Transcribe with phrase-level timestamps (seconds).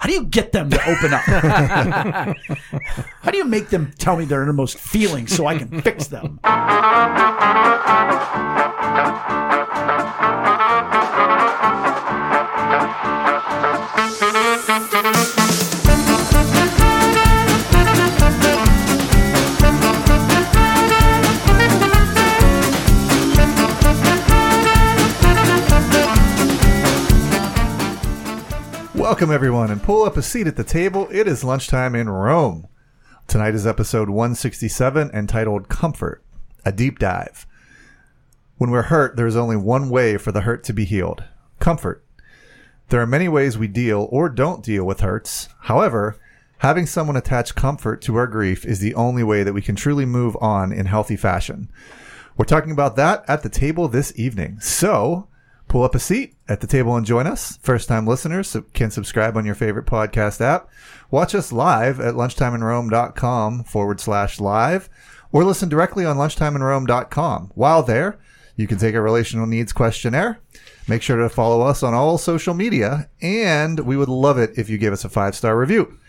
[0.00, 1.20] How do you get them to open up?
[3.20, 6.40] How do you make them tell me their innermost feelings so I can fix them?
[29.10, 31.08] Welcome, everyone, and pull up a seat at the table.
[31.10, 32.68] It is lunchtime in Rome.
[33.26, 36.22] Tonight is episode 167 entitled Comfort,
[36.64, 37.44] a deep dive.
[38.58, 41.24] When we're hurt, there is only one way for the hurt to be healed
[41.58, 42.04] comfort.
[42.90, 45.48] There are many ways we deal or don't deal with hurts.
[45.62, 46.16] However,
[46.58, 50.06] having someone attach comfort to our grief is the only way that we can truly
[50.06, 51.68] move on in healthy fashion.
[52.36, 54.60] We're talking about that at the table this evening.
[54.60, 55.26] So,
[55.70, 57.56] pull up a seat at the table and join us.
[57.62, 60.68] First time listeners can subscribe on your favorite podcast app.
[61.12, 64.88] Watch us live at lunchtimeinrome.com forward slash live
[65.30, 67.52] or listen directly on lunchtimeinrome.com.
[67.54, 68.18] While there,
[68.56, 70.40] you can take a relational needs questionnaire.
[70.88, 74.68] Make sure to follow us on all social media, and we would love it if
[74.68, 75.99] you give us a five star review.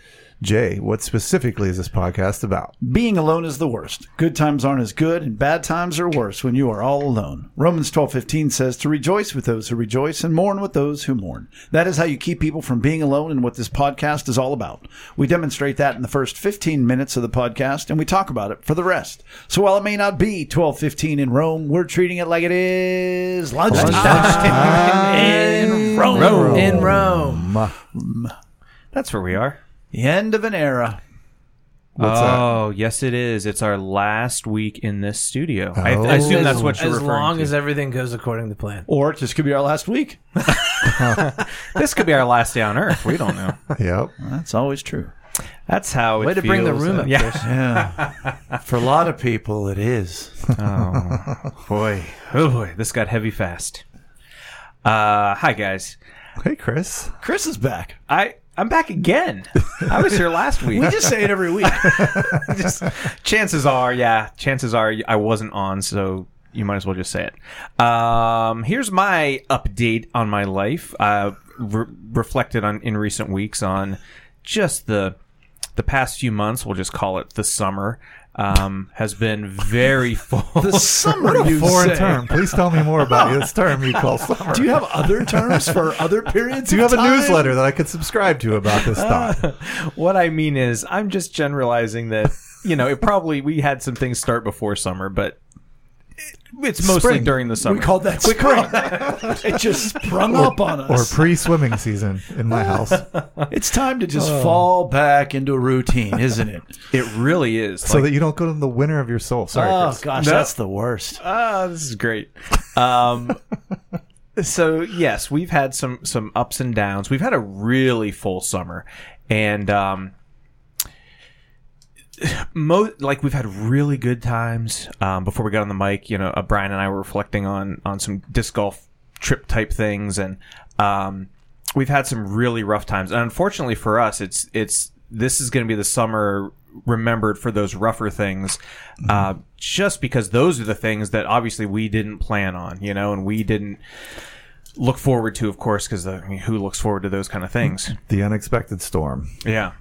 [0.42, 2.74] Jay, what specifically is this podcast about?
[2.90, 4.08] Being alone is the worst.
[4.16, 7.50] Good times aren't as good, and bad times are worse when you are all alone.
[7.54, 11.14] Romans twelve fifteen says to rejoice with those who rejoice and mourn with those who
[11.14, 11.46] mourn.
[11.70, 14.52] That is how you keep people from being alone and what this podcast is all
[14.52, 14.88] about.
[15.16, 18.50] We demonstrate that in the first 15 minutes of the podcast, and we talk about
[18.50, 19.22] it for the rest.
[19.46, 22.50] So while it may not be twelve fifteen in Rome, we're treating it like it
[22.50, 26.56] is lunchtime in Rome.
[26.56, 28.32] In Rome.
[28.90, 29.60] That's where we are.
[29.92, 31.00] The end of an era.
[31.94, 32.38] What's that?
[32.38, 33.44] oh, yes, it is.
[33.44, 35.74] It's our last week in this studio.
[35.76, 36.04] I, Oh.
[36.06, 37.42] I assume that's what you're as referring long to.
[37.42, 38.84] as everything goes according to plan.
[38.86, 40.18] Or this could be our last week.
[41.74, 43.04] this could be our last day on Earth.
[43.04, 43.52] We don't know.
[43.78, 44.10] Yep.
[44.18, 45.10] That's always true.
[45.68, 46.82] That's how it Way to bring the feels.
[46.82, 47.18] room up, Yeah.
[47.20, 47.34] Chris.
[47.44, 48.58] Yeah.
[48.64, 50.30] For a lot of people, it is.
[50.58, 52.04] Oh boy.
[52.32, 52.72] Oh boy.
[52.76, 53.84] This got heavy fast.
[54.84, 55.96] Uh, hi guys.
[56.44, 57.10] Hey, Chris.
[57.20, 57.96] Chris is back.
[58.08, 59.44] I I'm back again.
[59.90, 60.80] I was here last week.
[60.80, 61.66] We just say it every week.
[62.56, 62.82] just
[63.24, 67.30] chances are, yeah, chances are I wasn't on, so you might as well just say
[67.30, 67.82] it.
[67.84, 70.94] Um, here's my update on my life.
[71.00, 73.98] Uh, re- reflected on in recent weeks on
[74.42, 75.16] just the
[75.76, 76.66] the past few months.
[76.66, 77.98] We'll just call it the summer.
[78.34, 80.62] Um, has been very full.
[80.62, 81.96] The summer, What a you foreign say.
[81.96, 82.26] term.
[82.26, 84.54] Please tell me more about this term you call summer.
[84.54, 86.70] Do you have other terms for other periods?
[86.70, 89.36] Do you have a newsletter that I could subscribe to about this thought?
[89.96, 92.32] what I mean is, I'm just generalizing that.
[92.64, 95.38] You know, it probably we had some things start before summer, but
[96.62, 97.24] it's mostly Spring.
[97.24, 97.76] during the summer.
[97.78, 98.64] We called that spring.
[99.54, 101.12] it just sprung up on us.
[101.12, 102.92] or pre-swimming season in my house.
[103.50, 106.62] it's time to just fall back into a routine, isn't it?
[106.92, 107.80] it really is.
[107.82, 109.46] so Like, that you don't go to the winter of your soul.
[109.46, 110.00] Sorry, oh Chris.
[110.00, 110.32] gosh, No.
[110.32, 111.20] that's the worst.
[111.24, 112.30] Ah, this is great.
[112.76, 113.36] Um,
[114.42, 117.10] so yes, we've had some some ups and downs.
[117.10, 118.84] We've had a really full summer,
[119.28, 120.12] and um,
[122.54, 124.88] mo- like we've had really good times.
[125.00, 127.46] Um, before we got on the mic, you know, uh, Brian and I were reflecting
[127.46, 128.86] on on some disc golf
[129.18, 130.38] trip type things, and
[130.78, 131.28] um,
[131.74, 133.10] we've had some really rough times.
[133.10, 136.52] And unfortunately for us, it's it's this is going to be the summer
[136.86, 138.58] remembered for those rougher things,
[139.08, 143.12] uh, just because those are the things that obviously we didn't plan on, you know,
[143.12, 143.78] and we didn't
[144.76, 147.50] look forward to, of course, because I mean, who looks forward to those kind of
[147.50, 147.90] things?
[148.08, 149.28] The unexpected storm.
[149.44, 149.72] Yeah.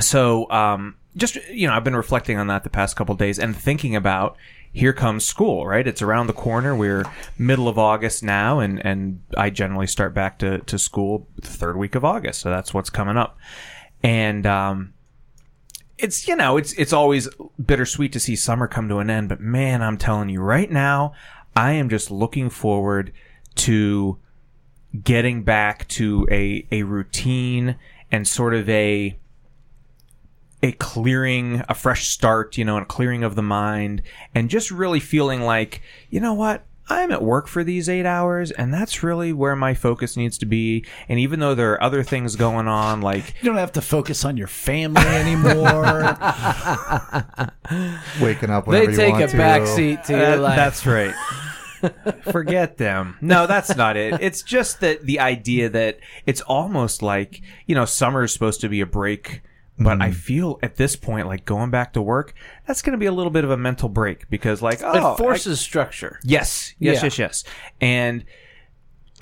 [0.00, 3.56] So, um, just you know, I've been reflecting on that the past couple days and
[3.56, 4.36] thinking about
[4.72, 5.86] here comes school, right?
[5.86, 6.76] It's around the corner.
[6.76, 7.04] We're
[7.38, 11.76] middle of August now, and and I generally start back to to school the third
[11.76, 13.38] week of August, so that's what's coming up,
[14.02, 14.92] and um.
[15.98, 17.26] It's you know it's it's always
[17.64, 21.14] bittersweet to see summer come to an end, but man, I'm telling you right now,
[21.56, 23.14] I am just looking forward
[23.54, 24.18] to
[25.02, 27.76] getting back to a a routine
[28.12, 29.16] and sort of a
[30.62, 34.02] a clearing, a fresh start, you know, and a clearing of the mind,
[34.34, 38.52] and just really feeling like, you know what, I'm at work for these eight hours,
[38.52, 40.84] and that's really where my focus needs to be.
[41.08, 44.24] And even though there are other things going on, like You don't have to focus
[44.24, 46.16] on your family anymore.
[48.20, 49.36] Waking up They whenever you take want a to.
[49.36, 50.56] back seat to your Uh, life.
[50.56, 51.14] That's right.
[52.32, 53.16] Forget them.
[53.20, 54.14] No, that's not it.
[54.20, 58.68] It's just that the idea that it's almost like, you know, summer is supposed to
[58.68, 59.42] be a break,
[59.78, 60.14] but I hmm.
[60.14, 62.34] feel at this point like going back to work,
[62.66, 65.18] that's going to be a little bit of a mental break because like, oh, it
[65.18, 66.18] forces structure.
[66.22, 67.04] Yes, yes, Yeah.
[67.04, 67.44] yes, yes.
[67.80, 68.24] And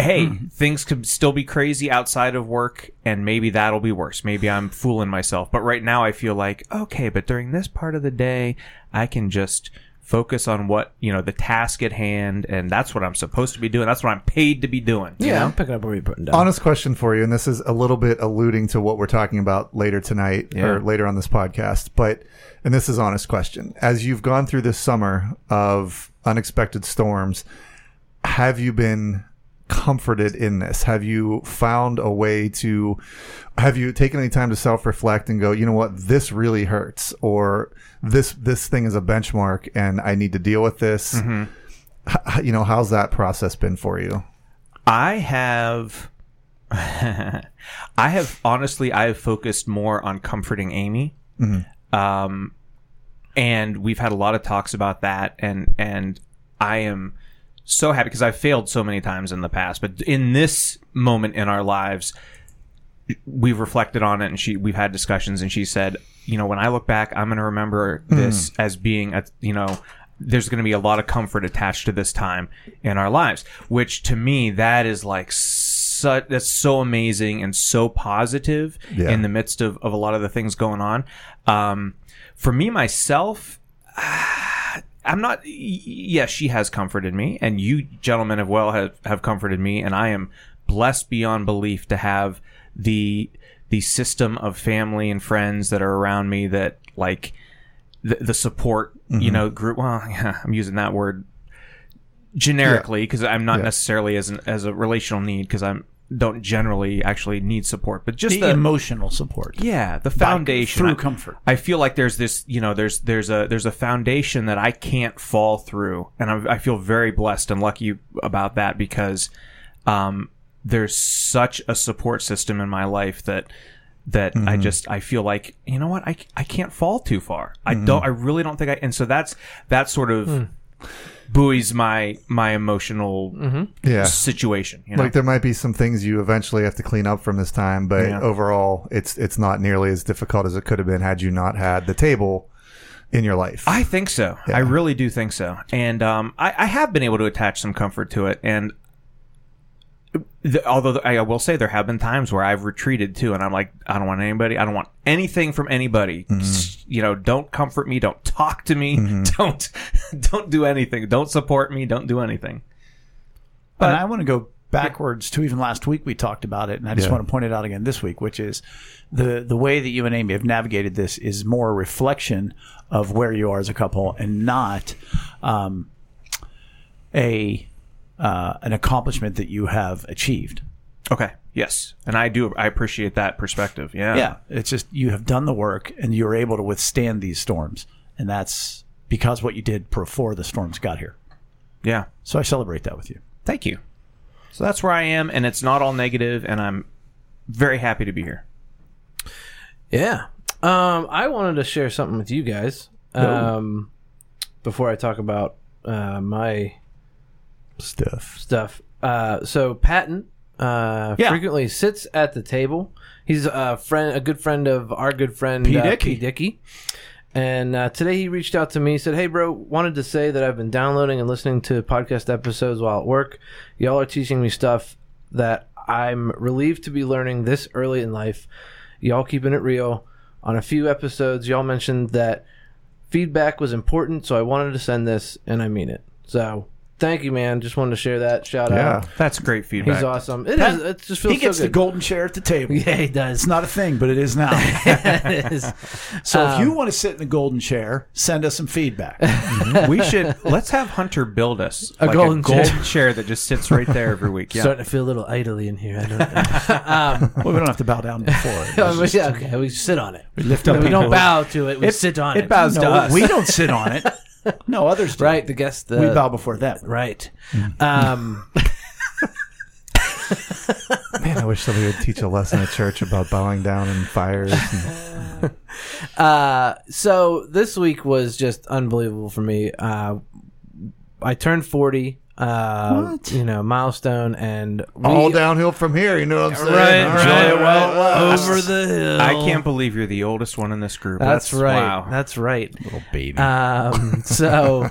[0.00, 0.46] hey, hmm.
[0.46, 4.24] things could still be crazy outside of work, and maybe that'll be worse.
[4.24, 5.50] Maybe I'm fooling myself.
[5.50, 8.56] But right now, I feel like, okay, but during this part of the day,
[8.92, 9.70] I can just
[10.04, 13.60] focus on what, you know, the task at hand, and that's what I'm supposed to
[13.60, 13.86] be doing.
[13.86, 15.16] That's what I'm paid to be doing.
[15.18, 15.44] you Yeah, know?
[15.46, 16.34] I'm picking up what you're putting down.
[16.34, 19.38] Honest question for you, and this is a little bit alluding to what we're talking
[19.38, 20.66] about later tonight Yeah.
[20.66, 21.88] or later on this podcast.
[21.96, 22.22] But,
[22.64, 23.72] and this is honest question.
[23.80, 27.44] As you've gone through this summer of unexpected storms,
[28.24, 29.24] have you been
[29.68, 30.82] comforted in this?
[30.82, 32.98] Have you found a way to,
[33.56, 36.64] have you taken any time to self reflect and go, you know what, this really
[36.64, 37.72] hurts, or
[38.10, 41.14] this this thing is a benchmark, and I need to deal with this.
[42.08, 44.22] H- you know, how's that process been for you?
[44.86, 46.10] I have
[46.70, 47.42] I
[47.96, 51.14] have honestly I have focused more on comforting Amy.
[51.92, 52.52] Um
[53.36, 56.20] and we've had a lot of talks about that and and
[56.60, 57.14] I am
[57.64, 61.34] so happy because I've failed so many times in the past, but in this moment
[61.34, 62.12] in our lives
[63.26, 65.96] we've reflected on it and she we've had discussions and she said,
[66.26, 69.52] you know, when I look back, I'm going to remember this as being a, you
[69.52, 69.78] know,
[70.20, 72.48] there's going to be a lot of comfort attached to this time
[72.82, 77.88] in our lives, which to me that is like such that's so amazing and so
[77.88, 79.10] positive Yeah.
[79.10, 81.04] in the midst of, of a lot of the things going on.
[81.46, 81.94] Um,
[82.34, 83.60] for me myself,
[85.06, 85.40] I'm not.
[85.44, 89.94] Yes, she has comforted me, and you gentlemen have well have, have comforted me, and
[89.94, 90.30] I am
[90.66, 92.40] blessed beyond belief to have
[92.76, 93.30] the
[93.70, 97.32] the system of family and friends that are around me that like
[98.02, 98.92] the, the support.
[99.08, 99.76] You know, group.
[99.78, 101.24] Well, yeah, I'm using that word
[102.34, 103.64] generically because I'm not Yeah.
[103.66, 105.84] necessarily as an, as a relational need because I'm
[106.16, 109.56] don't generally actually need support, but just The the emotional support.
[109.58, 111.38] yeah, the By- foundation through I- comfort.
[111.46, 114.70] I feel like there's this, you know, there's there's a there's a foundation that I
[114.70, 119.30] can't fall through, and I'm, I feel very blessed and lucky about that because
[119.86, 120.28] um,
[120.64, 123.52] there's such a support system in my life that
[124.06, 124.62] that I mm-hmm.
[124.62, 127.54] just I feel like you know what I, I can't fall too far.
[127.64, 127.86] I mm-hmm.
[127.86, 129.34] don't I really don't think I and so that's
[129.68, 130.44] that sort of hmm.
[131.30, 133.64] buoys my my emotional mm-hmm.
[133.88, 134.04] Yeah.
[134.04, 134.84] situation.
[134.86, 135.04] You know?
[135.04, 137.88] like there might be some things you eventually have to clean up from this time,
[137.88, 138.20] but Yeah.
[138.20, 141.56] overall, it's it's not nearly as difficult as it could have been had you not
[141.56, 142.50] had the table
[143.10, 143.64] in your life.
[143.66, 144.36] I think so.
[144.48, 145.56] I really do think so.
[145.70, 148.40] And um, I, I have been able to attach some comfort to it.
[148.42, 148.72] And
[150.44, 153.50] the, although I will say there have been times where I've retreated too, and I'm
[153.52, 154.56] like, I don't want anybody.
[154.58, 156.26] I don't want anything from anybody.
[156.30, 157.98] S- You know, don't comfort me.
[157.98, 158.96] Don't talk to me.
[159.38, 159.70] Don't
[160.30, 161.08] don't do anything.
[161.08, 161.86] Don't support me.
[161.86, 162.62] Don't do anything.
[163.80, 166.88] and I want to go backwards to even last week we talked about it, and
[166.88, 167.12] I just Yeah.
[167.14, 168.60] want to point it out again this week, which is
[169.10, 172.52] the the way that you and Amy have navigated this is more a reflection
[172.90, 174.94] of where you are as a couple, and not
[175.42, 175.88] um,
[177.14, 177.66] a
[178.18, 180.62] uh, an accomplishment that you have achieved.
[181.10, 181.32] Okay.
[181.52, 182.52] Yes, and I do.
[182.56, 183.94] I appreciate that perspective.
[183.94, 184.16] Yeah.
[184.16, 187.86] Yeah, it's just you have done the work, and you're able to withstand these storms,
[188.18, 191.16] and that's because what you did before the storms got here.
[191.84, 192.06] Yeah.
[192.24, 193.20] So I celebrate that with you.
[193.44, 193.78] Thank you.
[194.50, 196.86] So that's where I am, and it's not all negative, and I'm
[197.46, 198.44] very happy to be here.
[199.90, 200.26] Yeah.
[200.62, 202.88] Um, I wanted to share something with you guys.
[203.14, 203.90] Um,
[204.64, 206.74] before I talk about uh, my
[207.78, 208.36] Stuff.
[208.38, 208.82] stuff.
[209.02, 210.26] Uh, so Patton
[210.58, 211.30] uh, Yeah.
[211.30, 212.92] frequently sits at the table.
[213.24, 215.76] He's a friend, a good friend of our good friend P.
[215.78, 216.14] uh, Dickey.
[216.14, 216.20] P.
[216.20, 216.60] Dickey.
[217.34, 218.96] And uh, today he reached out to me.
[218.96, 222.80] Said, "Hey, bro, wanted to say that I've been downloading and listening to podcast episodes
[222.80, 223.38] while at work.
[223.76, 224.96] Y'all are teaching me stuff
[225.32, 228.46] that I'm relieved to be learning this early in life.
[229.00, 230.06] Y'all keeping it real.
[230.44, 232.44] On a few episodes, y'all mentioned that
[233.10, 236.04] feedback was important, so I wanted to send this, and I mean it.
[236.26, 236.66] So."
[237.04, 237.60] Thank you, man.
[237.60, 238.46] Just wanted to share that.
[238.46, 238.96] Shout Yeah.
[238.96, 239.08] out.
[239.18, 239.96] That's great feedback.
[239.96, 240.46] He's awesome.
[240.46, 240.82] It Pat- is.
[240.82, 241.32] It just feels good.
[241.32, 242.74] He gets so the golden chair at the table.
[242.84, 243.40] Yeah, he does.
[243.40, 244.50] It's not a thing, but it is now.
[244.86, 245.70] it is.
[246.22, 249.20] So if Um, you want to sit in the golden chair, send us some feedback.
[249.88, 252.82] we should let's have Hunter build us A like golden a golden chair.
[252.82, 253.12] chair.
[253.12, 254.54] that just sits right there every week.
[254.54, 254.62] Yeah.
[254.62, 255.98] Starting to feel a little idly in here.
[256.00, 256.20] I don't.
[256.86, 258.78] um, well, we don't have to bow down before it.
[258.78, 260.24] oh, but yeah, okay, we sit on it.
[260.36, 260.82] We lift up.
[260.82, 261.78] We don't bow to it.
[261.80, 262.44] We sit on it.
[262.44, 263.12] it bows to us.
[263.12, 264.06] we don't sit on it.
[264.66, 265.24] No, others do.
[265.24, 265.90] Right, the guest.
[265.90, 266.78] Uh, We bow before them.
[266.82, 267.30] Right.
[267.80, 268.44] Um,
[271.20, 274.52] Man, I wish somebody would teach a lesson at church about bowing down in fires.
[275.42, 275.50] And,
[276.18, 279.70] uh, so this week was just unbelievable for me.
[279.78, 280.16] Uh,
[281.22, 282.20] I turned forty.
[282.36, 283.30] Uh, What?
[283.30, 286.18] You know, milestone, and we, all downhill from here.
[286.18, 286.72] You know what I'm saying?
[286.72, 288.38] Right, All right, all well, right.
[288.38, 289.20] over the hill.
[289.20, 291.20] I can't believe you're the oldest one in this group.
[291.20, 291.76] That's, right.
[291.76, 292.06] Wow.
[292.10, 292.74] That's right.
[292.82, 293.38] Little baby.
[293.38, 294.90] Um, so,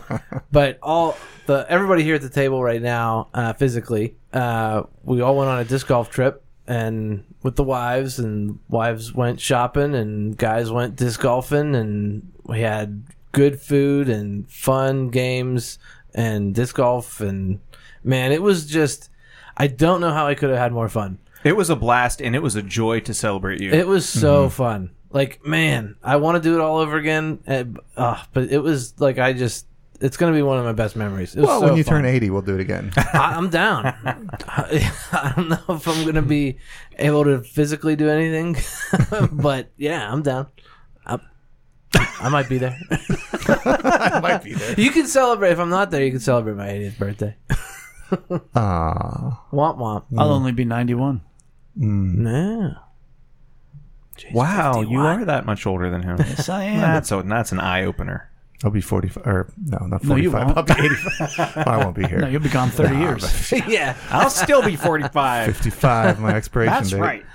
[0.51, 5.35] but all the everybody here at the table right now, uh, physically, uh, we all
[5.35, 10.37] went on a disc golf trip and with the wives and wives went shopping and
[10.37, 15.77] guys went disc golfing and we had good food and fun games
[16.15, 17.59] and disc golf and
[18.03, 19.09] man it was just
[19.57, 22.35] i don't know how i could have had more fun It was a blast, and
[22.35, 23.71] it was a joy to celebrate you.
[23.71, 27.63] it was so fun like man i want to do it all over again uh,
[27.97, 29.67] uh, but it was like i just
[30.01, 32.01] it's gonna be one of my best memories it was Well, so when you fun.
[32.01, 32.91] turn 80, we'll do it again.
[32.97, 33.85] I, I'm down.
[34.47, 36.57] I, I don't know if I'm gonna be
[36.99, 38.57] able to physically do anything,
[39.31, 40.47] but yeah, I'm down.
[41.95, 42.77] I, I might be there.
[42.91, 44.75] I might be there.
[44.79, 46.03] You can celebrate if I'm not there.
[46.03, 47.35] You can celebrate my 80th birthday.
[48.55, 50.03] Ah, Womp womp.
[50.17, 51.21] I'll only be 91.
[51.75, 52.73] Yeah.
[54.33, 55.05] wow, you 51.
[55.21, 56.17] are that much older than him.
[56.19, 56.81] Yes, I am.
[56.81, 58.29] That's a, that's an eye opener.
[58.63, 59.27] I'll be 45.
[59.27, 60.07] Or, no, not 45.
[60.07, 60.57] No, you won't.
[60.57, 61.57] I'll be 85.
[61.67, 62.19] I won't be here.
[62.21, 63.51] no, you'll be gone 30 years.
[63.67, 63.97] yeah.
[64.09, 65.47] I'll still be 45.
[65.57, 66.99] 55, my expiration That's date.
[66.99, 67.25] right.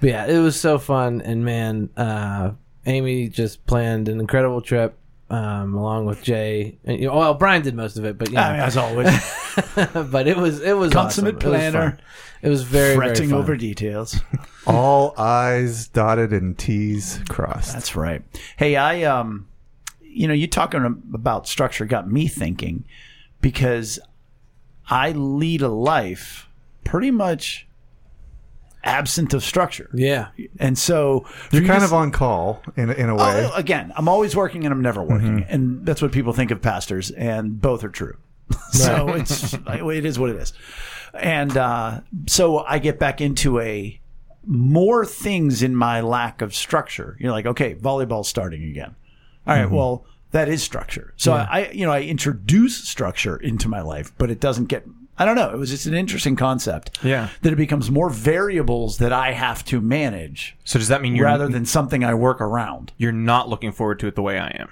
[0.00, 2.52] But yeah, it was so fun, and man, uh,
[2.88, 4.96] Amy just planned an incredible trip.
[5.30, 8.48] Um, along with Jay, and, you know, well, Brian did most of it, but yeah,
[8.48, 9.10] I mean, as always,
[10.10, 11.50] but it was it was Consummate awesome.
[11.50, 11.90] It was planner.
[11.90, 12.00] fun.
[12.40, 13.38] It was very very fretting fun.
[13.38, 14.18] over details.
[14.66, 17.74] All I's dotted and T's crossed.
[17.74, 18.22] That's right.
[18.56, 19.48] Hey, I um,
[20.00, 22.86] you know, you talking about structure got me thinking
[23.42, 23.98] because
[24.88, 26.48] I lead a life
[26.84, 27.67] pretty much
[28.84, 33.14] absent of structure, Yeah, and so You're kind to of on call in, in a
[33.14, 33.50] oh, way.
[33.50, 35.52] Oh, again, I'm always working and I'm never working, mm-hmm.
[35.52, 38.16] and that's what people think of pastors, and both are true.
[38.70, 40.52] so it's it is what it is,
[41.14, 44.00] and uh, so I get back into a
[44.44, 47.16] more things in my lack of structure.
[47.20, 48.96] You're like, okay, volleyball's starting again.
[49.46, 49.74] All right, mm-hmm.
[49.74, 51.14] well, that is structure.
[51.16, 54.86] So I, you know, I introduce structure into my life, but it doesn't get.
[55.18, 55.50] I don't know.
[55.50, 56.98] It was just an interesting concept.
[57.02, 57.28] Yeah.
[57.42, 61.24] That it becomes more variables that I have to manage So does that mean you're
[61.26, 62.92] rather than something I work around.
[62.96, 64.68] you're not looking forward to it the way I am?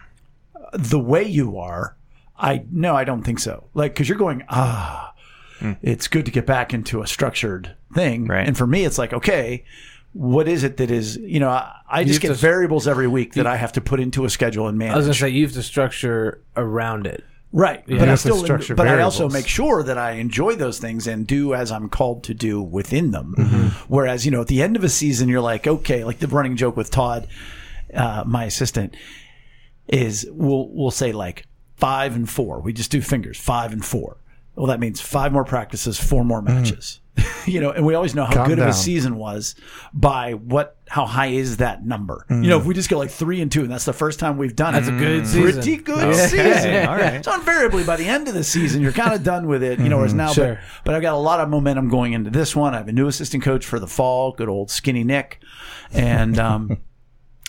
[0.72, 1.96] the way you are,
[2.38, 3.64] I no, I don't think so.
[3.74, 5.14] Like because you're going ah,
[5.82, 8.26] it's good to get back into a structured thing.
[8.26, 8.46] Right.
[8.46, 9.64] And for me, it's like okay,
[10.12, 13.34] what is it that is you know I, I just get to- variables every week
[13.34, 14.94] that I have to put into a schedule and manage.
[14.94, 17.24] I was gonna say you have to structure around it.
[17.56, 17.82] Right.
[17.86, 21.06] You But I still structure but I also make sure that I enjoy those things
[21.06, 23.34] and do as I'm called to do within them.
[23.38, 23.66] Mm-hmm.
[23.88, 26.56] Whereas, you know, at the end of a season you're like, okay, like the running
[26.56, 27.26] joke with Todd,
[27.94, 28.94] uh, my assistant,
[29.88, 31.46] is we'll we'll say like
[31.76, 32.60] five and four.
[32.60, 34.18] We just do fingers, five and four.
[34.54, 37.00] Well, that means five more practices, four more matches.
[37.46, 39.54] you know, and we always know how Calm good of a season was
[39.94, 42.24] by what how high is that number.
[42.30, 44.36] You know, if we just go like three and two, and that's the first time
[44.38, 44.94] we've done That's it.
[44.94, 45.42] a good season.
[45.42, 46.26] Pretty good Okay.
[46.28, 46.86] season.
[46.88, 47.24] All right.
[47.24, 49.80] So invariably by the end of the season, you're kind of done with it.
[49.80, 50.54] You know, whereas now, Sure.
[50.54, 52.74] but, but I've got a lot of momentum going into this one.
[52.74, 55.40] I have a new assistant coach for the fall, good old skinny Nick.
[55.92, 56.78] And, um,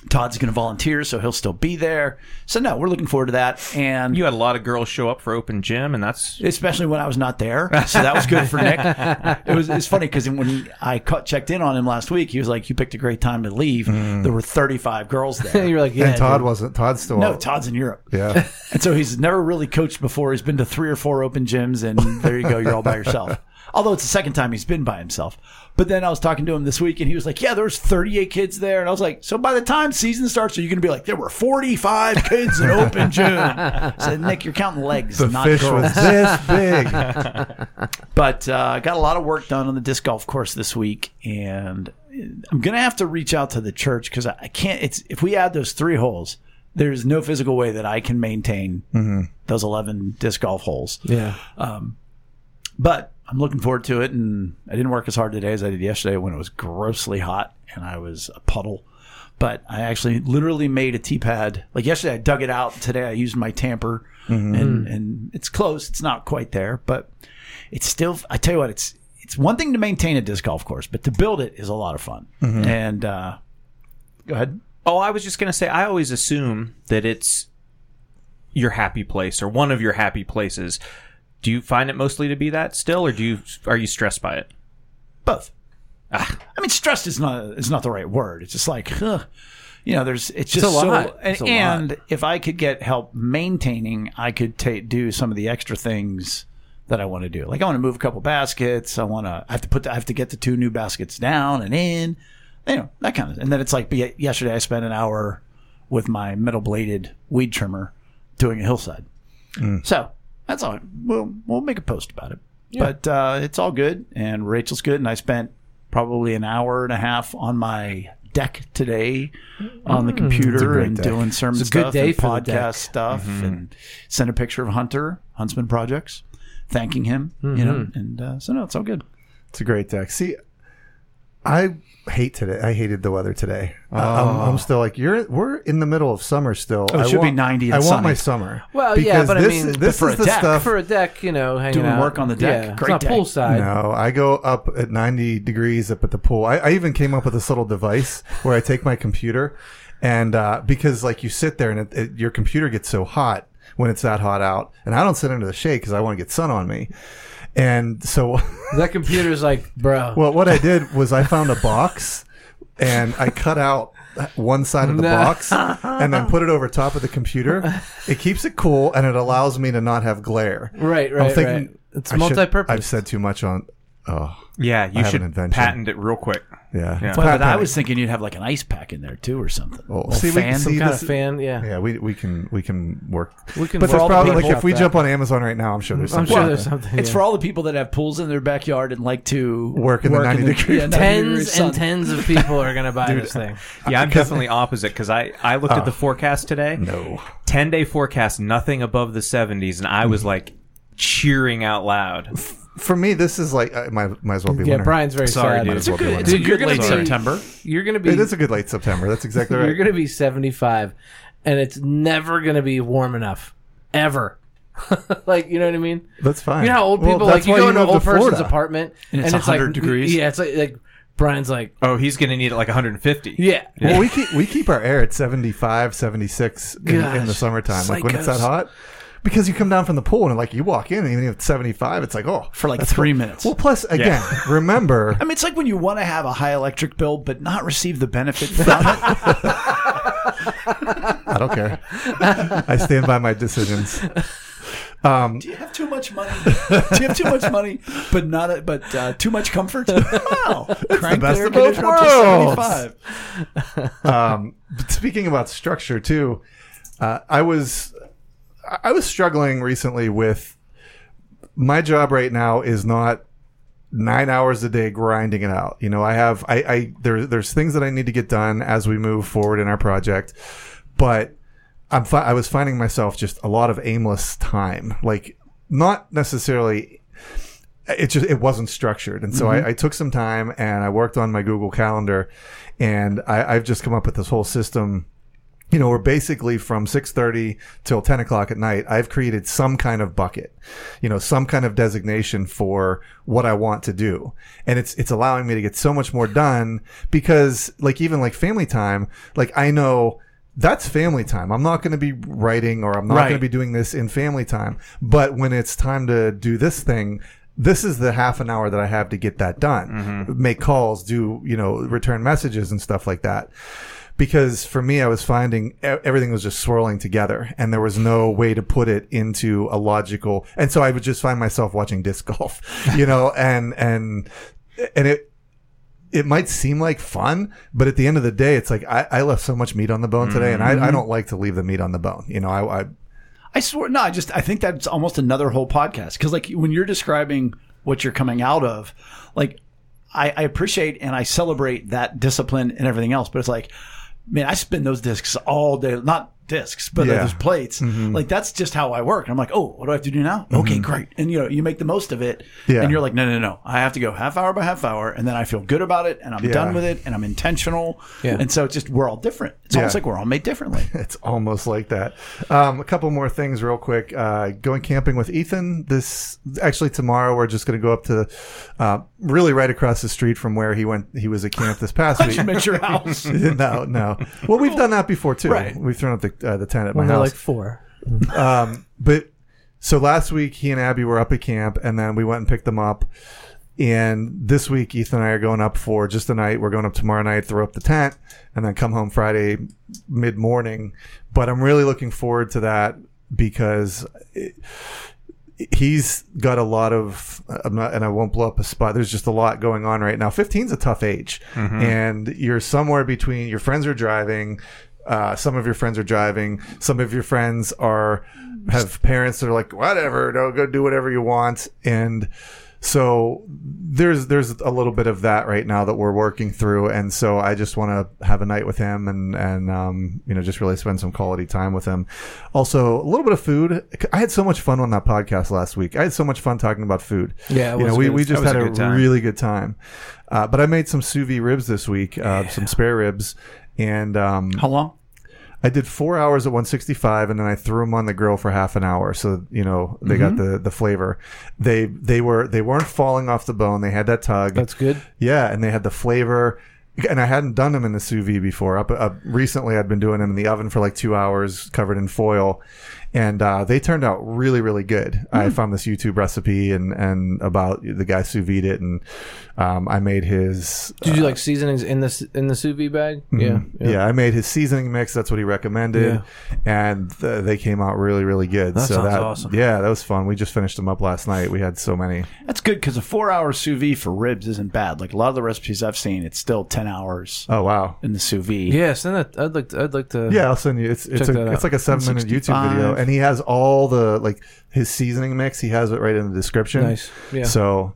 [0.09, 2.17] Todd's going to volunteer, so he'll still be there.
[2.45, 3.75] So no, we're looking forward to that.
[3.75, 6.85] And You had a lot of girls show up for open gym, and that's especially
[6.85, 7.69] when I was not there.
[7.87, 8.79] So that was good for Nick.
[9.45, 12.39] It was it's funny because when I cut, checked in on him last week, he
[12.39, 14.23] was like, "You picked a great time to leave." Mm.
[14.23, 15.67] There were 35 girls there.
[15.67, 16.45] You're like, yeah, and Todd dude.
[16.45, 16.75] wasn't.
[16.75, 17.41] Todd's still no, out.
[17.41, 18.07] Todd's in Europe.
[18.11, 18.47] Yeah.
[18.69, 20.31] And so he's never really coached before.
[20.33, 22.57] He's been to three or four open gyms, and there you go.
[22.57, 23.37] You're all by yourself.
[23.77, 25.37] Although it's the second time he's been by himself.
[25.77, 27.77] But then I was talking to him this week, and he was like, "Yeah, there's
[27.77, 30.67] 38 kids there." And I was like, "So by the time season starts, are you
[30.67, 33.25] going to be like, there were 45 kids in open June?
[33.37, 36.87] I said, "Nick, you're counting legs, The not fish girls." was this big.
[38.15, 40.75] But uh, I got a lot of work done on the disc golf course this
[40.75, 41.93] week, and
[42.51, 44.81] I'm gonna have to reach out to the church because I can't.
[44.81, 46.37] It's if we add those three holes,
[46.75, 48.81] there's no physical way that I can maintain
[49.45, 50.97] those 11 disc golf holes.
[51.03, 51.35] yeah.
[52.79, 55.69] But I'm looking forward to it, and I didn't work as hard today as I
[55.69, 58.85] did yesterday when it was grossly hot and I was a puddle.
[59.39, 61.65] But I actually literally made a tee pad.
[61.73, 62.73] Like yesterday, I dug it out.
[62.73, 64.03] Today, I used my tamper,
[64.55, 65.89] and and it's close.
[65.89, 67.09] It's not quite there, but
[67.69, 68.19] it's still.
[68.29, 71.03] I tell you what, it's it's one thing to maintain a disc golf course, but
[71.03, 72.27] to build it is a lot of fun.
[72.65, 73.37] And uh,
[74.25, 74.59] go ahead.
[74.85, 77.47] Oh, I was just gonna say, I always assume that it's
[78.53, 80.79] your happy place or one of your happy places.
[81.41, 84.21] Do you find it mostly to be that still, or do you are you stressed
[84.21, 84.51] by it?
[85.25, 85.51] Both.
[86.11, 88.43] I mean, stressed is not is not the right word.
[88.43, 89.25] It's just like, huh,
[89.83, 91.07] you know, there's it's just a lot.
[91.07, 91.17] so.
[91.21, 91.99] And, It's a lot.
[92.09, 96.45] if I could get help maintaining, I could ta do some of the extra things
[96.87, 97.45] that I want to do.
[97.45, 98.97] Like I want to move a couple baskets.
[98.97, 99.45] I want to.
[99.47, 99.83] I have to put.
[99.83, 102.17] The, I have to get the two new baskets down and in.
[102.67, 103.37] You know that kind of.
[103.37, 105.41] And then it's like but yesterday, I spent an hour
[105.89, 107.93] with my metal bladed weed trimmer
[108.37, 109.05] doing a hillside.
[109.55, 109.85] Mm.
[109.85, 110.11] So
[110.47, 110.79] that's all.
[111.05, 112.39] We'll we'll make a post about it.
[112.79, 115.51] but uh, it's all good, and Rachel's good, and I spent
[115.91, 119.31] probably an hour and a half on my deck today
[119.85, 121.05] on the computer great and deck.
[121.05, 122.61] doing sermon It's a good stuff day and for the deck.
[122.61, 123.75] podcast stuff, and
[124.09, 126.23] sent a picture of Hunter Huntsman Projects,
[126.69, 129.03] thanking him, you know, and uh, so no, it's all good.
[129.49, 130.11] It's a great deck.
[130.11, 130.35] See,
[131.47, 131.75] I
[132.11, 132.59] hate today.
[132.61, 133.75] I hated the weather today.
[133.91, 135.23] I- I'm, I'm still like you're.
[135.29, 136.87] We're in the middle of summer still.
[136.93, 138.03] Oh, it I should be 90 and I want sunny.
[138.03, 138.63] my summer.
[138.73, 140.63] Well, yeah, but I this, mean- this for is a the deck, stuff.
[140.63, 141.99] For a deck, you know, hanging Doing out.
[142.01, 142.65] work on the deck.
[142.65, 143.09] Yeah, Great it's day.
[143.09, 143.59] not poolside.
[143.83, 146.45] No, I go up at 90 degrees up at the pool.
[146.45, 149.57] I, I even came up with this little device where I take my computer
[150.01, 153.47] and uh, because like you sit there and it, it, your computer gets so hot
[153.77, 156.17] when it's that hot out, and I don't sit under the shade because I want
[156.17, 156.89] to get sun on me.
[157.57, 158.37] And so,
[158.77, 160.13] That computer's like, bro.
[160.15, 162.23] well, what I did was I found a box
[162.79, 163.93] and I cut out
[164.35, 165.15] one side of the No.
[165.15, 167.81] box and then put it over top of the computer.
[168.07, 170.71] It keeps it cool and it allows me to not have glare.
[170.75, 171.69] right, I'm right, thinking right.
[171.93, 172.71] It's I multi-purpose.
[172.73, 173.65] I've said too much on.
[174.07, 175.51] Oh, Yeah, you should invention.
[175.51, 176.43] patent it real quick.
[176.73, 176.99] yeah.
[177.01, 177.13] Yeah.
[177.17, 179.49] Well, but I was thinking you'd have like an ice pack in there too, or
[179.49, 179.85] something.
[179.89, 180.59] Oh, Little see, we- fan.
[180.59, 181.63] see, kind this- of fan, yeah.
[181.63, 183.33] Yeah, we we can we can work.
[183.57, 185.57] We can But there's all the probably like if we out jump on Amazon right
[185.57, 186.35] now, I'm sure there's I'm something.
[186.35, 186.71] sure there's there.
[186.71, 186.99] something.
[186.99, 187.13] It's yeah.
[187.13, 190.11] for all the people that have pools in their backyard and like to Work in
[190.11, 191.65] the 90 degree- yeah, 90 tens sun.
[191.67, 193.57] and tens of people are going to buy this thing.
[193.89, 195.95] Yeah, I'm definitely opposite because I, I looked at the ah.
[195.95, 196.77] forecast today.
[196.77, 197.21] No.
[197.45, 200.27] 10 day forecast, nothing above the 70s, and I was mm-hmm.
[200.27, 200.53] like
[200.97, 202.37] cheering out loud.
[202.77, 204.83] For me, this is like I might might as well be Yeah, winter.
[204.83, 205.65] Brian's very Sorry, sad.
[205.65, 205.77] dude.
[205.77, 206.21] It's a Well, be good, one.
[206.21, 207.41] it's a Dude, you're good gonna late be- September.
[207.63, 209.07] You're going to be It is a good late September.
[209.09, 209.63] That's exactly right.
[209.65, 209.77] you're right.
[209.77, 210.93] going to be 75
[211.45, 213.55] and it's never going to be warm enough
[213.93, 214.37] ever.
[215.25, 216.07] like, you know what I mean?
[216.21, 216.63] That's fine.
[216.65, 218.01] You know how old Well, people like that's you why go into an moved old
[218.03, 218.45] to person's Florida.
[218.47, 220.13] apartment And it's 100 like degrees?
[220.13, 220.77] Yeah, it's like like
[221.15, 223.35] Brian's like, Oh, he's going to need it like 150.
[223.39, 223.65] yeah.
[223.81, 227.87] Well, we keep we keep our air at 75, 76 in, in the Gosh, summertime.
[227.87, 228.39] Like when it's that psychos.
[228.41, 228.69] hot.
[229.23, 231.35] Because you come down from the pool and like you walk in and even if
[231.35, 232.47] it's 75, it's like, oh.
[232.53, 233.19] For like three cool.
[233.19, 233.43] minutes.
[233.45, 236.53] Well, plus, again, remember, I mean, it's like when you want to have a high
[236.53, 238.75] electric bill but not receive the benefit from it.
[240.69, 241.79] I don't care.
[242.67, 244.01] I stand by my decisions.
[245.03, 246.31] Um, Do you have too much money?
[246.43, 246.51] Do
[247.01, 247.79] you have too much money,
[248.11, 249.89] but not a, but uh, too much comfort?
[250.47, 252.95] Wow, crank best the air of both conditioner worlds.
[253.65, 254.05] 75.
[254.05, 254.55] um,
[254.87, 256.41] speaking about structure too,
[256.99, 257.93] uh, I was
[258.83, 260.57] I was struggling recently with
[261.55, 263.23] my job right now is not
[263.91, 265.77] nine hours a day grinding it out.
[265.79, 268.61] You know, I have I, I there there's things that I need to get done
[268.61, 270.33] as we move forward in our project,
[270.97, 271.35] but
[271.89, 275.37] I'm fi- I was finding myself just a lot of aimless time, like
[275.69, 277.01] not necessarily
[277.87, 279.23] it just it wasn't structured.
[279.23, 279.67] And so I, mm-hmm.
[279.67, 282.29] I took some time and i worked on my google calendar
[282.79, 285.05] and I, i've just come up with this whole system
[285.69, 290.01] you know, where basically from 6:30 till 10 o'clock at night, I've created some kind
[290.01, 290.53] of bucket,
[291.01, 294.31] you know, some kind of designation for what I want to do,
[294.65, 296.79] and it's it's allowing me to get so much more done
[297.11, 300.19] because, like, even like family time, like I know
[300.55, 301.51] that's family time.
[301.51, 303.29] I'm not going to be writing or I'm not Right.
[303.29, 306.81] going to be doing this in family time, but when it's time to do this
[306.81, 307.19] thing.
[307.59, 309.89] This is the half an hour that I have to get that done.
[310.27, 310.39] Mm-hmm.
[310.39, 313.49] Make calls, do, you know, return messages and stuff like that
[314.17, 318.29] because for me, I was finding everything was just swirling together and there was no
[318.29, 320.45] way to put it into a logical.
[320.55, 322.61] And so I would just find myself watching disc golf,
[322.95, 324.29] you know, and, and,
[324.95, 325.31] and it,
[326.11, 329.07] it might seem like fun, but at the end of the day, it's like I,
[329.11, 330.91] I left so much meat on the bone today, and I, I mm-hmm.
[330.91, 332.23] don't like to leave the meat on the bone.
[332.29, 332.85] You know, I, I
[333.53, 336.71] I swear, no, I just I think that's almost another whole podcast because like when
[336.71, 337.53] you're describing
[337.83, 338.93] what you're coming out of,
[339.35, 339.59] like
[340.13, 343.71] I, I appreciate and I celebrate that discipline and everything else, but it's like,
[344.29, 347.25] man, I spin those discs all day, not discs, but Yeah.
[347.25, 347.37] Mm-hmm.
[347.39, 347.81] plates.
[347.81, 349.25] Like that's just how I work.
[349.25, 350.47] And I'm like, oh, what do I have to do now?
[350.51, 351.09] Okay, great.
[351.17, 352.43] And you know, you make the most of it.
[352.67, 352.81] Yeah.
[352.81, 355.11] And you're like, no, no, no, I have to go half hour by half hour,
[355.11, 356.51] and then I feel good about it, and I'm Yeah.
[356.51, 357.99] done with it, and I'm intentional.
[358.23, 358.37] Yeah.
[358.39, 359.55] And so it's just we're all different.
[359.65, 359.81] It's Yeah.
[359.81, 360.83] almost like we're all made differently.
[360.93, 362.13] it's almost like that.
[362.49, 364.13] Um, a couple more things, real quick.
[364.15, 365.85] Uh, going camping with Ethan.
[365.87, 367.35] This actually tomorrow.
[367.35, 368.27] We're just going to go up to,
[368.79, 371.07] uh, really right across the street from where he went.
[371.17, 372.37] He was at camp this past week.
[372.37, 373.25] you make your house.
[373.25, 374.17] no, no.
[374.47, 375.49] Well, we've done that before too.
[375.49, 375.75] Right.
[375.75, 377.31] We've thrown up the uh, the tent at When my they're house.
[377.31, 377.83] like four.
[378.35, 379.29] Um, but
[379.79, 382.47] so last week he and Abby were up at camp, and then we went and
[382.47, 383.03] picked them up.
[383.79, 386.59] And this week Ethan and I are going up for just a night.
[386.61, 388.17] We're going up tomorrow night, throw up the tent,
[388.55, 389.57] and then come home Friday
[390.07, 390.93] mid morning.
[391.33, 392.95] But I'm really looking forward to that
[393.35, 394.05] because.
[394.33, 394.55] It,
[395.75, 398.93] He's got a lot of, I'm not, and I won't blow up a spot.
[398.93, 400.29] There's just a lot going on right now.
[400.29, 404.59] 15 is a tough age, and you're somewhere between your friends are driving,
[405.07, 406.61] Uh, some of your friends are driving.
[406.79, 408.25] Some of your friends are
[408.69, 411.67] have parents that are like, whatever, no, go do whatever you want.
[411.85, 412.27] And
[412.79, 416.89] so there's there's a little bit of that right now that we're working through.
[416.89, 417.89] And so I just want
[418.19, 421.11] to have a night with him and and um, you know just really spend some
[421.11, 422.05] quality time with him.
[422.53, 423.83] Also, a little bit of food.
[424.13, 425.95] I had so much fun on that podcast last week.
[425.95, 427.33] I had so much fun talking about food.
[427.49, 429.75] Yeah, you know, we we just had a good really good time.
[430.29, 433.35] Uh, but I made some sous vide ribs this week, uh, some spare ribs,
[433.77, 434.93] and um, How long?
[435.63, 438.51] I did four hours at 165, and then I threw them on the grill for
[438.51, 439.13] half an hour.
[439.13, 440.51] So you know they got Mm-hmm.
[440.53, 441.17] the the flavor.
[441.59, 443.81] They they were they weren't falling off the bone.
[443.81, 444.53] They had that tug.
[444.53, 445.01] That's good.
[445.19, 446.61] yeah, and they had the flavor.
[447.07, 448.75] And I hadn't done them in the sous vide before.
[448.75, 451.95] Up, up recently, I'd been doing them in the oven for like two hours, covered
[451.95, 452.59] in foil,
[453.13, 455.15] and uh, they turned out really, really good.
[455.31, 455.37] Hmm.
[455.37, 459.01] I found this YouTube recipe and and about the guy sous vide it, and
[459.57, 463.23] um, I made his Did you like seasonings in the in the sous vide bag?
[463.31, 463.89] Yeah, Mm-hmm.
[463.89, 464.05] yeah.
[464.05, 465.13] I made his seasoning mix.
[465.13, 466.21] That's what he recommended,
[466.65, 468.75] and th- they came out really, really good.
[468.75, 469.53] That so sounds that, awesome.
[469.55, 470.25] Yeah, that was fun.
[470.27, 471.49] We just finished them up last night.
[471.49, 472.25] We had so many.
[472.45, 474.99] That's good because a four-hour sous vide for ribs isn't bad.
[475.01, 477.97] Like a lot of the recipes I've seen, it's still ten hours Oh wow.
[478.03, 478.73] in the sous vide.
[478.73, 479.39] Yeah, send that.
[479.39, 479.69] I'd like.
[479.69, 480.29] To, I'd like to.
[480.31, 480.89] Yeah, I'll send you.
[480.91, 484.19] It's it's a, it's like a seven minute YouTube video, and he has all the
[484.19, 485.59] like his seasoning mix.
[485.61, 486.83] He has it right in the description.
[486.83, 487.09] Nice.
[487.31, 487.43] Yeah.
[487.45, 487.93] So.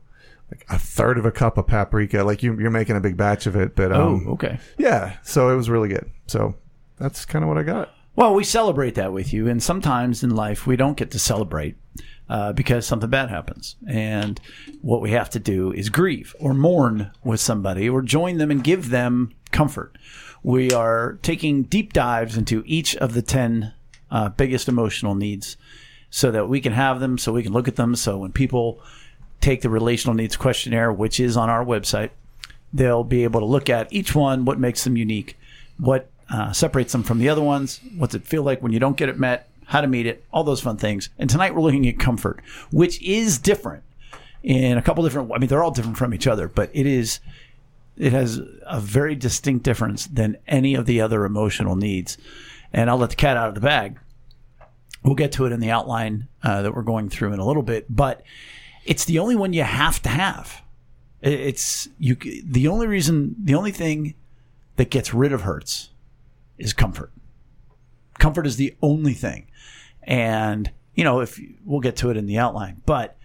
[0.53, 3.45] Like a third of a cup of paprika, like you, you're making a big batch
[3.45, 4.59] of it, but Oh, um, okay.
[4.77, 5.15] yeah.
[5.23, 6.11] So it was really good.
[6.27, 6.55] So
[6.97, 7.89] that's kind of what I got.
[8.17, 11.77] Well, we celebrate that with you, and sometimes in life we don't get to celebrate
[12.27, 14.41] uh, because something bad happens, and
[14.81, 18.61] what we have to do is grieve or mourn with somebody or join them and
[18.61, 19.97] give them comfort.
[20.43, 23.71] We are taking deep dives into each of the ten
[24.11, 25.57] uh, biggest emotional needs,
[26.09, 27.95] so that we can have them, so we can look at them.
[27.95, 28.79] So when people
[29.39, 32.11] take the relational needs questionnaire, which is on our website,
[32.73, 35.37] they'll be able to look at each one, what makes them unique,
[35.77, 38.97] what uh, separates them from the other ones, what's it feel like when you don't
[38.97, 41.09] get it met, how to meet it, all those fun things.
[41.17, 43.83] And tonight we're looking at comfort, which is different
[44.43, 45.31] in a couple different.
[45.33, 47.19] I mean, they're all different from each other, but it is.
[47.97, 52.17] It has a very distinct difference than any of the other emotional needs.
[52.73, 53.99] And I'll let the cat out of the bag.
[55.03, 57.63] We'll get to it in the outline uh, that we're going through in a little
[57.63, 58.21] bit, but
[58.85, 60.61] it's the only one you have to have.
[61.21, 62.15] It's you.
[62.15, 64.15] The only reason, the only thing
[64.75, 65.89] that gets rid of hurts
[66.57, 67.11] is comfort.
[68.17, 69.47] Comfort is the only thing,
[70.03, 73.17] and you know if we'll get to it in the outline, but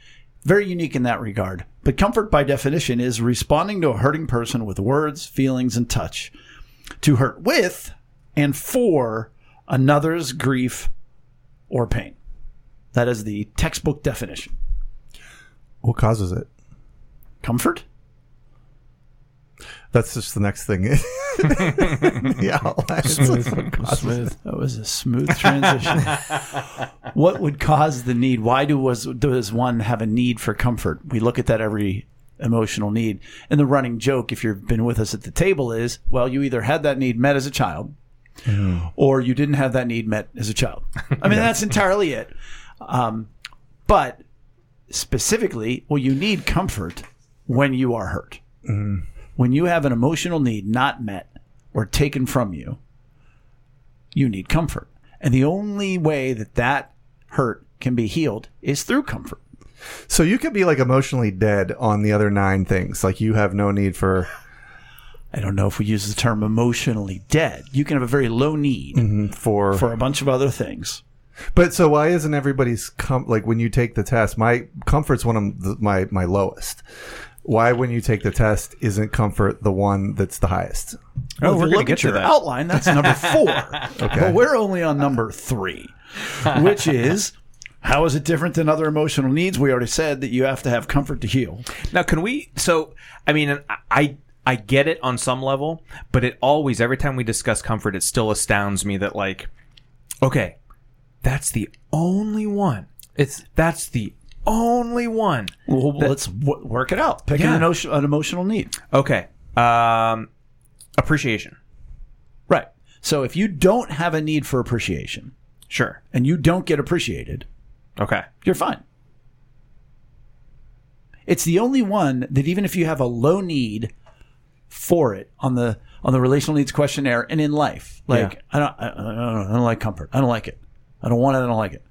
[0.45, 1.65] very unique in that regard.
[1.83, 6.33] But comfort, by definition, is responding to a hurting person with words, feelings, and touch.
[7.01, 7.93] To hurt with
[8.37, 9.33] and for
[9.69, 10.89] another's grief
[11.69, 12.17] or pain.
[12.93, 14.57] That is the textbook definition.
[15.81, 16.49] What causes it?
[17.43, 17.85] Comfort?
[19.93, 20.85] That's just the next thing.
[22.43, 22.59] yeah,
[23.97, 24.37] Smooth.
[24.45, 26.01] That was a smooth transition.
[27.15, 28.41] what would cause the need?
[28.41, 31.01] Why do was does one have a need for comfort?
[31.07, 32.07] We look at that every
[32.39, 33.21] emotional need.
[33.49, 36.43] And the running joke, if you've been with us at the table, is well, you
[36.43, 37.95] either had that need met as a child,
[38.97, 40.85] or you didn't have that need met as a child.
[41.23, 42.31] I mean, that's entirely it.
[42.81, 43.29] Um,
[43.87, 44.23] but
[44.91, 47.03] specifically, well, you need comfort
[47.47, 48.41] when you are hurt.
[49.37, 51.31] When you have an emotional need not met
[51.73, 52.79] or taken from you,
[54.15, 54.89] you need comfort.
[55.21, 56.95] And the only way that that
[57.29, 59.41] hurt can be healed is through comfort.
[60.09, 63.05] So you could be like emotionally dead on the other nine things.
[63.05, 64.29] Like you have no need for
[65.33, 67.65] I don't know if we use the term emotionally dead.
[67.73, 69.27] You can have a very low need mm-hmm.
[69.29, 69.75] for.
[69.75, 71.03] for a bunch of other things.
[71.55, 74.39] but so why isn't everybody's com- like when you take the test?
[74.39, 76.83] My comfort's one of the, my my lowest.
[77.43, 80.97] Why when you take the test isn't comfort the one that's the highest?
[80.97, 81.01] Oh,
[81.43, 82.25] well, Oh, if we're you gonna get at to your that.
[82.25, 83.51] outline, that's number four.
[84.07, 84.21] okay.
[84.21, 85.87] But we're only on number three,
[86.61, 87.33] which is
[87.81, 89.59] how is it different than other emotional needs?
[89.61, 91.61] We already said that you have to have comfort to heal.
[91.93, 92.51] Now, can we?
[92.57, 92.95] So,
[93.29, 93.61] I mean,
[93.91, 95.83] I I get it on some level,
[96.13, 99.49] but it always every time we discuss comfort, it still astounds me that like,
[100.23, 100.57] okay,
[101.23, 102.87] that's the only one.
[103.17, 104.15] It's That's the
[104.47, 105.47] only one.
[105.67, 107.27] Well, let's w- work it out.
[107.27, 107.49] Pick Yeah.
[107.51, 108.77] an, emotion, an emotional need.
[108.93, 110.29] Okay, um,
[110.97, 111.57] appreciation.
[112.49, 112.69] Right.
[113.01, 115.33] So if you don't have a need for appreciation
[115.69, 116.03] Sure.
[116.13, 117.47] and you don't get appreciated,
[117.99, 118.23] Okay.
[118.45, 118.85] you're fine.
[121.27, 123.93] It's the only one that even if you have a low need
[124.69, 128.41] for it on the on the relational needs questionnaire and in life, like Yeah.
[128.53, 130.11] I, don't, I, I, don't, I don't like comfort.
[130.13, 130.61] I don't like it.
[131.03, 131.41] I don't want it.
[131.41, 131.83] I don't like it.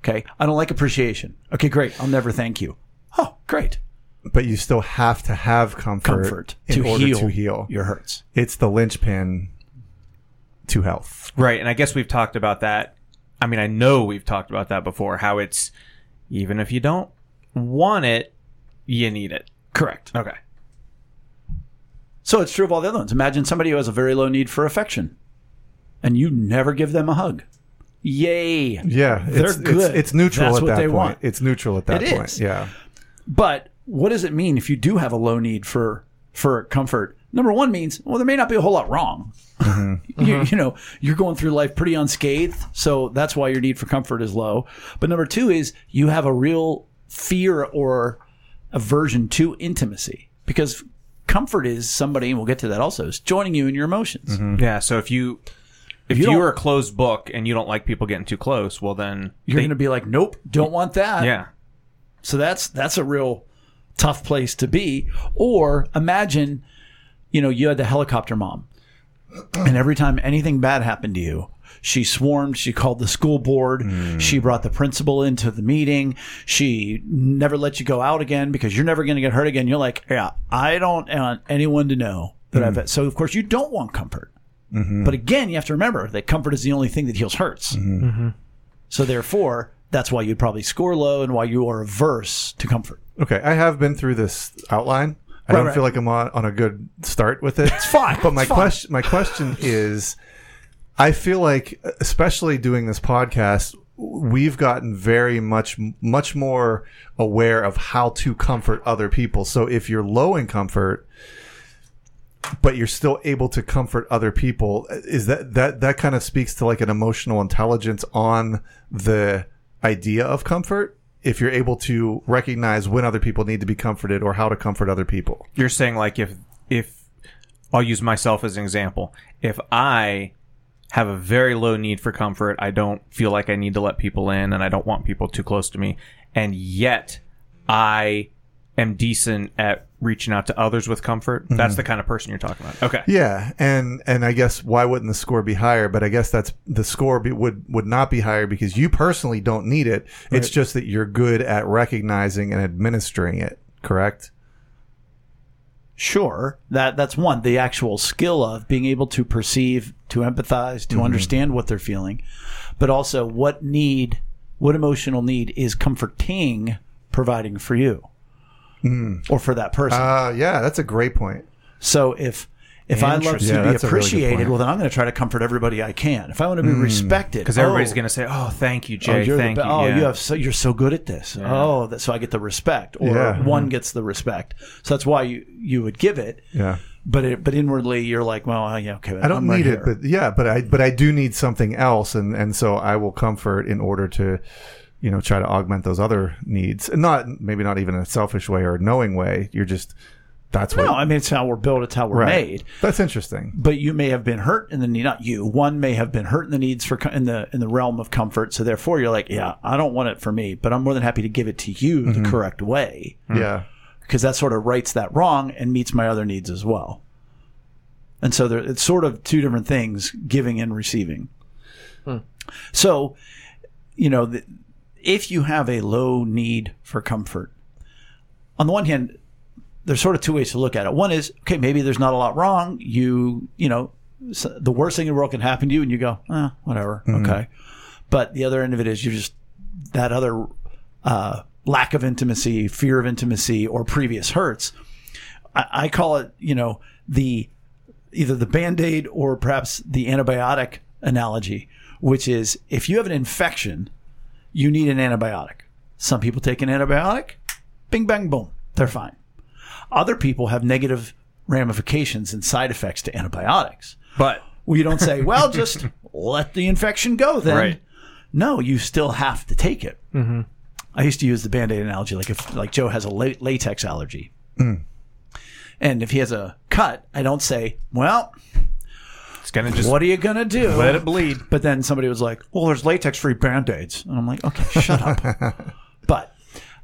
[0.00, 0.24] Okay.
[0.38, 1.36] I don't like appreciation.
[1.52, 1.98] Okay, great.
[2.00, 2.76] I'll never thank you.
[3.16, 3.78] Oh, great.
[4.32, 7.66] But you still have to have comfort, Comfort in to order heal, to heal.
[7.70, 8.22] your hurts.
[8.34, 9.48] It's the linchpin
[10.66, 11.32] to health.
[11.36, 12.96] Right, and I guess we've talked about that.
[13.40, 15.18] I mean, I know we've talked about that before.
[15.18, 15.70] How it's
[16.30, 17.10] even if you don't
[17.54, 18.34] want it,
[18.86, 19.50] you need it.
[19.74, 20.12] Correct.
[20.14, 20.34] Okay.
[22.24, 23.12] So it's true of all the other ones.
[23.12, 25.16] Imagine somebody who has a very low need for affection,
[26.02, 27.44] and you never give them a hug.
[28.00, 28.80] Yay!
[28.84, 29.90] Yeah, They're it's, good.
[29.90, 30.92] It's, it's neutral That's at that point.
[30.92, 31.18] want.
[31.20, 32.28] It's neutral at that It point.
[32.28, 32.40] is.
[32.40, 32.68] Yeah.
[33.26, 37.16] But what does it mean if you do have a low need for for comfort?
[37.32, 39.32] Number one means well, there may not be a whole lot wrong.
[39.60, 39.94] Mm-hmm.
[40.22, 40.54] you, mm-hmm.
[40.54, 44.22] you know, you're going through life pretty unscathed, so that's why your need for comfort
[44.22, 44.66] is low.
[44.98, 48.18] But number two is you have a real fear or
[48.72, 50.82] aversion to intimacy because
[51.34, 54.38] comfort is somebody, and we'll get to that also, is joining you in your emotions.
[54.38, 54.62] Mm-hmm.
[54.62, 54.78] Yeah.
[54.78, 55.40] So if you
[56.08, 58.80] if you, you are a closed book and you don't like people getting too close,
[58.80, 61.24] well then You're they- going to be like, nope, don't want that.
[61.24, 61.46] yeah.
[62.22, 63.44] So that's that's a real
[63.98, 65.08] tough place to be.
[65.34, 66.64] Or imagine,
[67.32, 68.68] you know, you had the helicopter mom,
[69.54, 71.48] and every time anything bad happened to you,
[71.84, 72.56] she swarmed.
[72.56, 73.82] She called the school board.
[73.82, 74.18] Hmm.
[74.18, 76.16] She brought the principal into the meeting.
[76.46, 79.68] She never let you go out again because you're never going to get hurt again.
[79.68, 82.74] You're like, yeah, I don't want anyone to know that I've.
[82.76, 82.86] Hmm.
[82.86, 84.32] So of course you don't want comfort.
[84.72, 85.04] Mm-hmm.
[85.04, 87.76] But again, you have to remember that comfort is the only thing that heals hurts.
[87.76, 88.08] Mm-hmm.
[88.08, 88.28] Mm-hmm.
[88.88, 93.00] So therefore, that's why you'd probably score low and why you are averse to comfort.
[93.20, 95.16] Okay, I have been through this outline.
[95.46, 95.74] I Right, don't right.
[95.74, 97.70] feel like I'm on, on a good start with it.
[97.70, 98.56] It's fine, But my fine.
[98.56, 100.16] question my question is
[100.98, 106.84] I feel like especially doing this podcast we've gotten very much much more
[107.16, 109.44] aware of how to comfort other people.
[109.44, 111.06] So if you're low in comfort
[112.60, 116.54] but you're still able to comfort other people is that that that kind of speaks
[116.54, 119.46] to like an emotional intelligence on the
[119.82, 124.22] idea of comfort if you're able to recognize when other people need to be comforted
[124.22, 126.34] or how to comfort other people You're saying like if
[126.68, 127.04] if
[127.74, 129.12] I'll use myself as an example.
[129.42, 130.32] If I
[130.94, 133.98] have a very low need for comfort, I don't feel like I need to let
[133.98, 135.96] people in and I don't want people too close to me,
[136.36, 137.18] and yet
[137.68, 138.28] I
[138.78, 141.46] am decent at reaching out to others with comfort.
[141.50, 141.78] That's mm-hmm.
[141.78, 142.80] the kind of person you're talking about.
[142.84, 143.02] Okay.
[143.08, 145.88] yeah and and i guess why wouldn't the score be higher?
[145.88, 149.40] But i guess that's the score be, would would not be higher because you personally
[149.40, 150.06] don't need it.
[150.30, 154.30] It's just that you're good at recognizing and administering it correct
[155.96, 157.42] Sure, that that's one.
[157.42, 162.20] The actual skill of being able to perceive, to empathize, to understand what they're feeling,
[162.78, 164.20] but also what need,
[164.58, 166.78] what emotional need is comforting
[167.12, 168.02] providing for you
[169.30, 170.00] or for that person.
[170.00, 171.44] uh yeah that's a great point
[171.78, 172.48] So if
[172.86, 173.56] if I love to Interesting.
[173.56, 174.48] Yeah, be that's a really good appreciated, point.
[174.50, 176.30] well, then I'm going to try to comfort everybody I can.
[176.30, 176.82] If I want to be hmm.
[176.82, 179.24] respected, Because everybody's oh, going to say, "Oh, thank you, oh, Jay.
[179.26, 179.96] the thank be- you." oh, yeah.
[179.96, 181.38] you have so you're so good at this.
[181.40, 183.34] Oh, that, so I get the respect, or Yeah.
[183.34, 183.44] Mm-hmm.
[183.46, 184.54] one gets the respect.
[184.82, 186.42] So that's why you you would give it.
[186.52, 189.18] yeah But it, but inwardly, you're like, well, yeah, okay.
[189.18, 192.36] I don't need it, but yeah, but I but I do need something else, and
[192.36, 194.38] and so I will comfort in order to,
[195.00, 198.06] you know, try to augment those other needs, and not maybe not even in a
[198.06, 199.48] selfish way or a knowing way.
[199.52, 199.94] You're just
[200.54, 201.82] that's what no, I mean it's how we're built.
[201.82, 202.46] It's how we're right.
[202.46, 202.64] made.
[202.80, 203.52] That's interesting.
[203.54, 205.02] But you may have been hurt in the need.
[205.02, 205.44] Not you.
[205.44, 208.10] One may have been hurt in the needs for in the in the realm of
[208.10, 208.54] comfort.
[208.54, 211.02] So therefore, you're like, yeah, I don't want it for me, but I'm more than
[211.02, 212.30] happy to give it to you the mm-hmm.
[212.30, 213.40] correct way mm-hmm.
[213.40, 213.64] Yeah,
[214.00, 217.02] because that sort of rights that wrong and meets my other needs as well.
[218.22, 221.28] And so there, it's sort of two different things: giving and receiving.
[222.04, 222.18] Hmm.
[222.72, 223.16] So,
[223.96, 224.44] you know, the,
[225.02, 227.52] if you have a low need for comfort,
[228.56, 229.18] on the one hand,
[229.84, 230.92] there's sort of two ways to look at it.
[230.94, 232.78] One is, okay, maybe there's not a lot wrong.
[232.80, 235.98] You, you know, the worst thing in the world can happen to you, and you
[235.98, 237.48] go, eh, whatever, okay.
[238.10, 239.34] But the other end of it is you're just
[239.92, 240.46] that other
[241.04, 244.72] uh, lack of intimacy, fear of intimacy, or previous hurts.
[245.54, 247.48] I, I call it, you know, the
[248.12, 251.68] either the band aid or perhaps the antibiotic analogy,
[252.00, 253.90] which is if you have an infection,
[254.52, 255.62] you need an antibiotic.
[255.98, 257.32] Some people take an antibiotic,
[257.90, 259.16] bing, bang, boom, they're fine.
[259.94, 261.14] Other people have negative
[261.46, 263.96] ramifications and side effects to antibiotics.
[264.18, 267.56] but we don't say, well, just let the infection go then.
[267.56, 267.82] Right.
[268.32, 269.98] No, you still have to take it.
[270.14, 270.42] Mm-hmm.
[270.94, 273.32] I used to use the band aid analogy, like if like Joe has a la-
[273.40, 274.32] latex allergy.
[275.80, 278.32] And if he has a cut, I don't say, well,
[279.40, 280.68] it's going to just what are you going to do?
[280.70, 281.38] let it bleed.
[281.50, 284.04] But then somebody was like, well, there's latex free band aids.
[284.06, 285.74] And I'm like, okay, shut up.
[286.06, 286.34] but,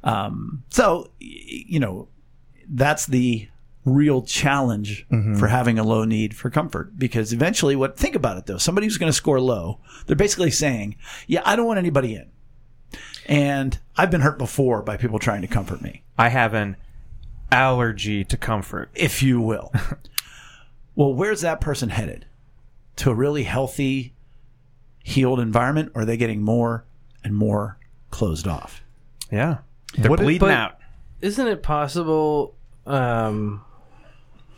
[0.03, 1.27] um, so, y-
[1.67, 2.09] you know,
[2.73, 3.47] that's the
[3.85, 5.35] real challenge mm-hmm.
[5.35, 8.85] for having a low need for comfort because eventually what think about it though somebody
[8.85, 12.29] who's going to score low they're basically saying yeah i don't want anybody in
[13.25, 16.75] and i've been hurt before by people trying to comfort me I have an
[17.51, 18.91] allergy to comfort.
[18.93, 19.71] if you will
[20.95, 22.25] well where's that person headed
[22.97, 24.13] to a really healthy,
[25.03, 26.83] healed environment, or are they getting more
[27.23, 27.77] and more
[28.11, 28.83] closed off?
[29.31, 29.59] Yeah.
[29.97, 30.77] They're What is- bleeding but- out.
[31.21, 33.63] Isn't it possible um,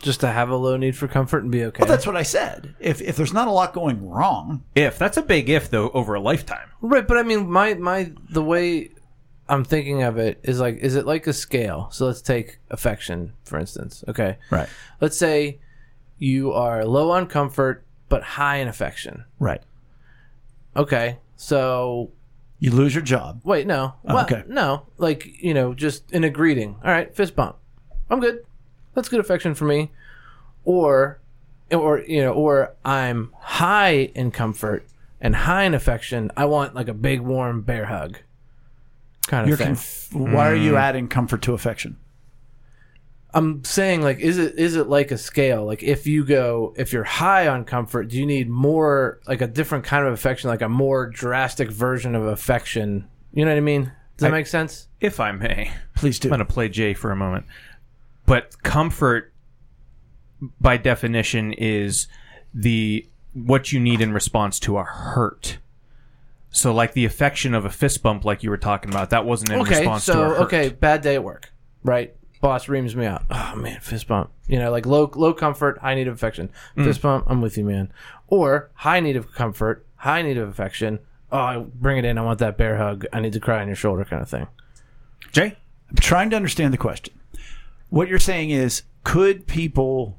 [0.00, 1.80] just to have a low need for comfort and be okay?
[1.80, 2.74] Well, that's what I said.
[2.80, 6.14] If if there's not a lot going wrong, If that's a big if though over
[6.14, 6.68] a lifetime.
[6.80, 8.90] right, but I mean, my my the way
[9.48, 11.88] I'm thinking of it is like, is it like a scale?
[11.92, 14.02] So let's take affection for instance.
[14.08, 14.68] Okay, right,
[15.00, 15.58] let's say
[16.18, 19.24] you are low on comfort but high in affection.
[19.38, 19.62] right,
[20.76, 22.10] Okay, so
[22.58, 23.40] you lose your job.
[23.44, 23.94] Wait, no.
[24.02, 24.44] Well, okay.
[24.48, 26.76] No, like you know, just in a greeting.
[26.84, 27.56] All right, fist bump.
[28.14, 28.44] I'm good.
[28.94, 29.90] That's good affection for me.
[30.64, 31.20] Or,
[31.72, 34.86] or you know, or I'm high in comfort
[35.20, 36.30] and high in affection.
[36.36, 38.18] I want like a big warm bear hug.
[39.26, 39.68] Kind of You're thing.
[39.68, 40.78] conf- why are you mm.
[40.78, 41.96] adding comfort to affection?
[43.32, 45.64] I'm saying like, is it is it like a scale?
[45.64, 49.48] Like if you go, if you're high on comfort, do you need more like a
[49.48, 53.08] different kind of affection, like a more drastic version of affection?
[53.32, 53.90] You know what I mean?
[54.16, 54.86] Does that I- make sense?
[55.00, 55.72] If I may.
[55.96, 56.28] Please do.
[56.28, 57.46] I'm going to play Jay for a moment.
[58.26, 59.32] But comfort,
[60.60, 62.06] by definition, is
[62.52, 65.58] the what you need in response to a hurt.
[66.50, 69.50] So, like the affection of a fist bump, like you were talking about, that wasn't
[69.50, 70.40] in okay, response to a so hurt.
[70.42, 72.14] okay, bad day at work, right?
[72.40, 73.24] Boss reams me out.
[73.30, 74.30] Oh man, fist bump.
[74.46, 76.50] You know, like low low comfort, high need of affection.
[76.76, 76.84] Mm.
[76.84, 77.24] Fist bump.
[77.26, 77.92] I'm with you, man.
[78.28, 81.00] Or high need of comfort, high need of affection.
[81.32, 82.18] Oh, bring it in.
[82.18, 83.06] I want that bear hug.
[83.12, 84.46] I need to cry on your shoulder, kind of thing.
[85.32, 85.56] Jay,
[85.90, 87.14] I'm trying to understand the question.
[87.94, 90.18] What you're saying is, could people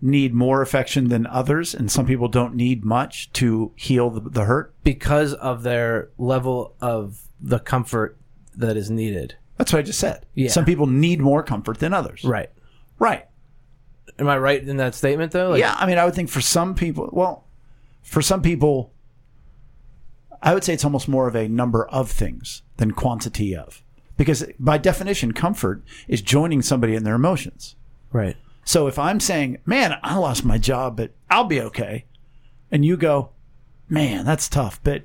[0.00, 4.44] need more affection than others, and some people don't need much to heal the, the
[4.44, 4.72] hurt?
[4.84, 8.16] Because of their level of the comfort
[8.54, 9.34] that is needed.
[9.56, 10.24] That's what I just said.
[10.34, 10.50] Yeah.
[10.50, 12.22] Some people need more comfort than others.
[12.22, 12.48] Right.
[13.00, 13.26] Right.
[14.20, 15.50] Am I right in that statement though?
[15.50, 17.48] Like, yeah, I mean, I would think for some people, well,
[18.02, 18.92] for some people,
[20.40, 23.82] I would say it's almost more of a number of things than quantity of.
[24.16, 27.76] Because by definition, comfort is joining somebody in their emotions.
[28.12, 28.36] Right.
[28.64, 32.04] So if I'm saying, man, I lost my job, but I'll be okay.
[32.70, 33.30] And you go,
[33.88, 35.04] man, that's tough, but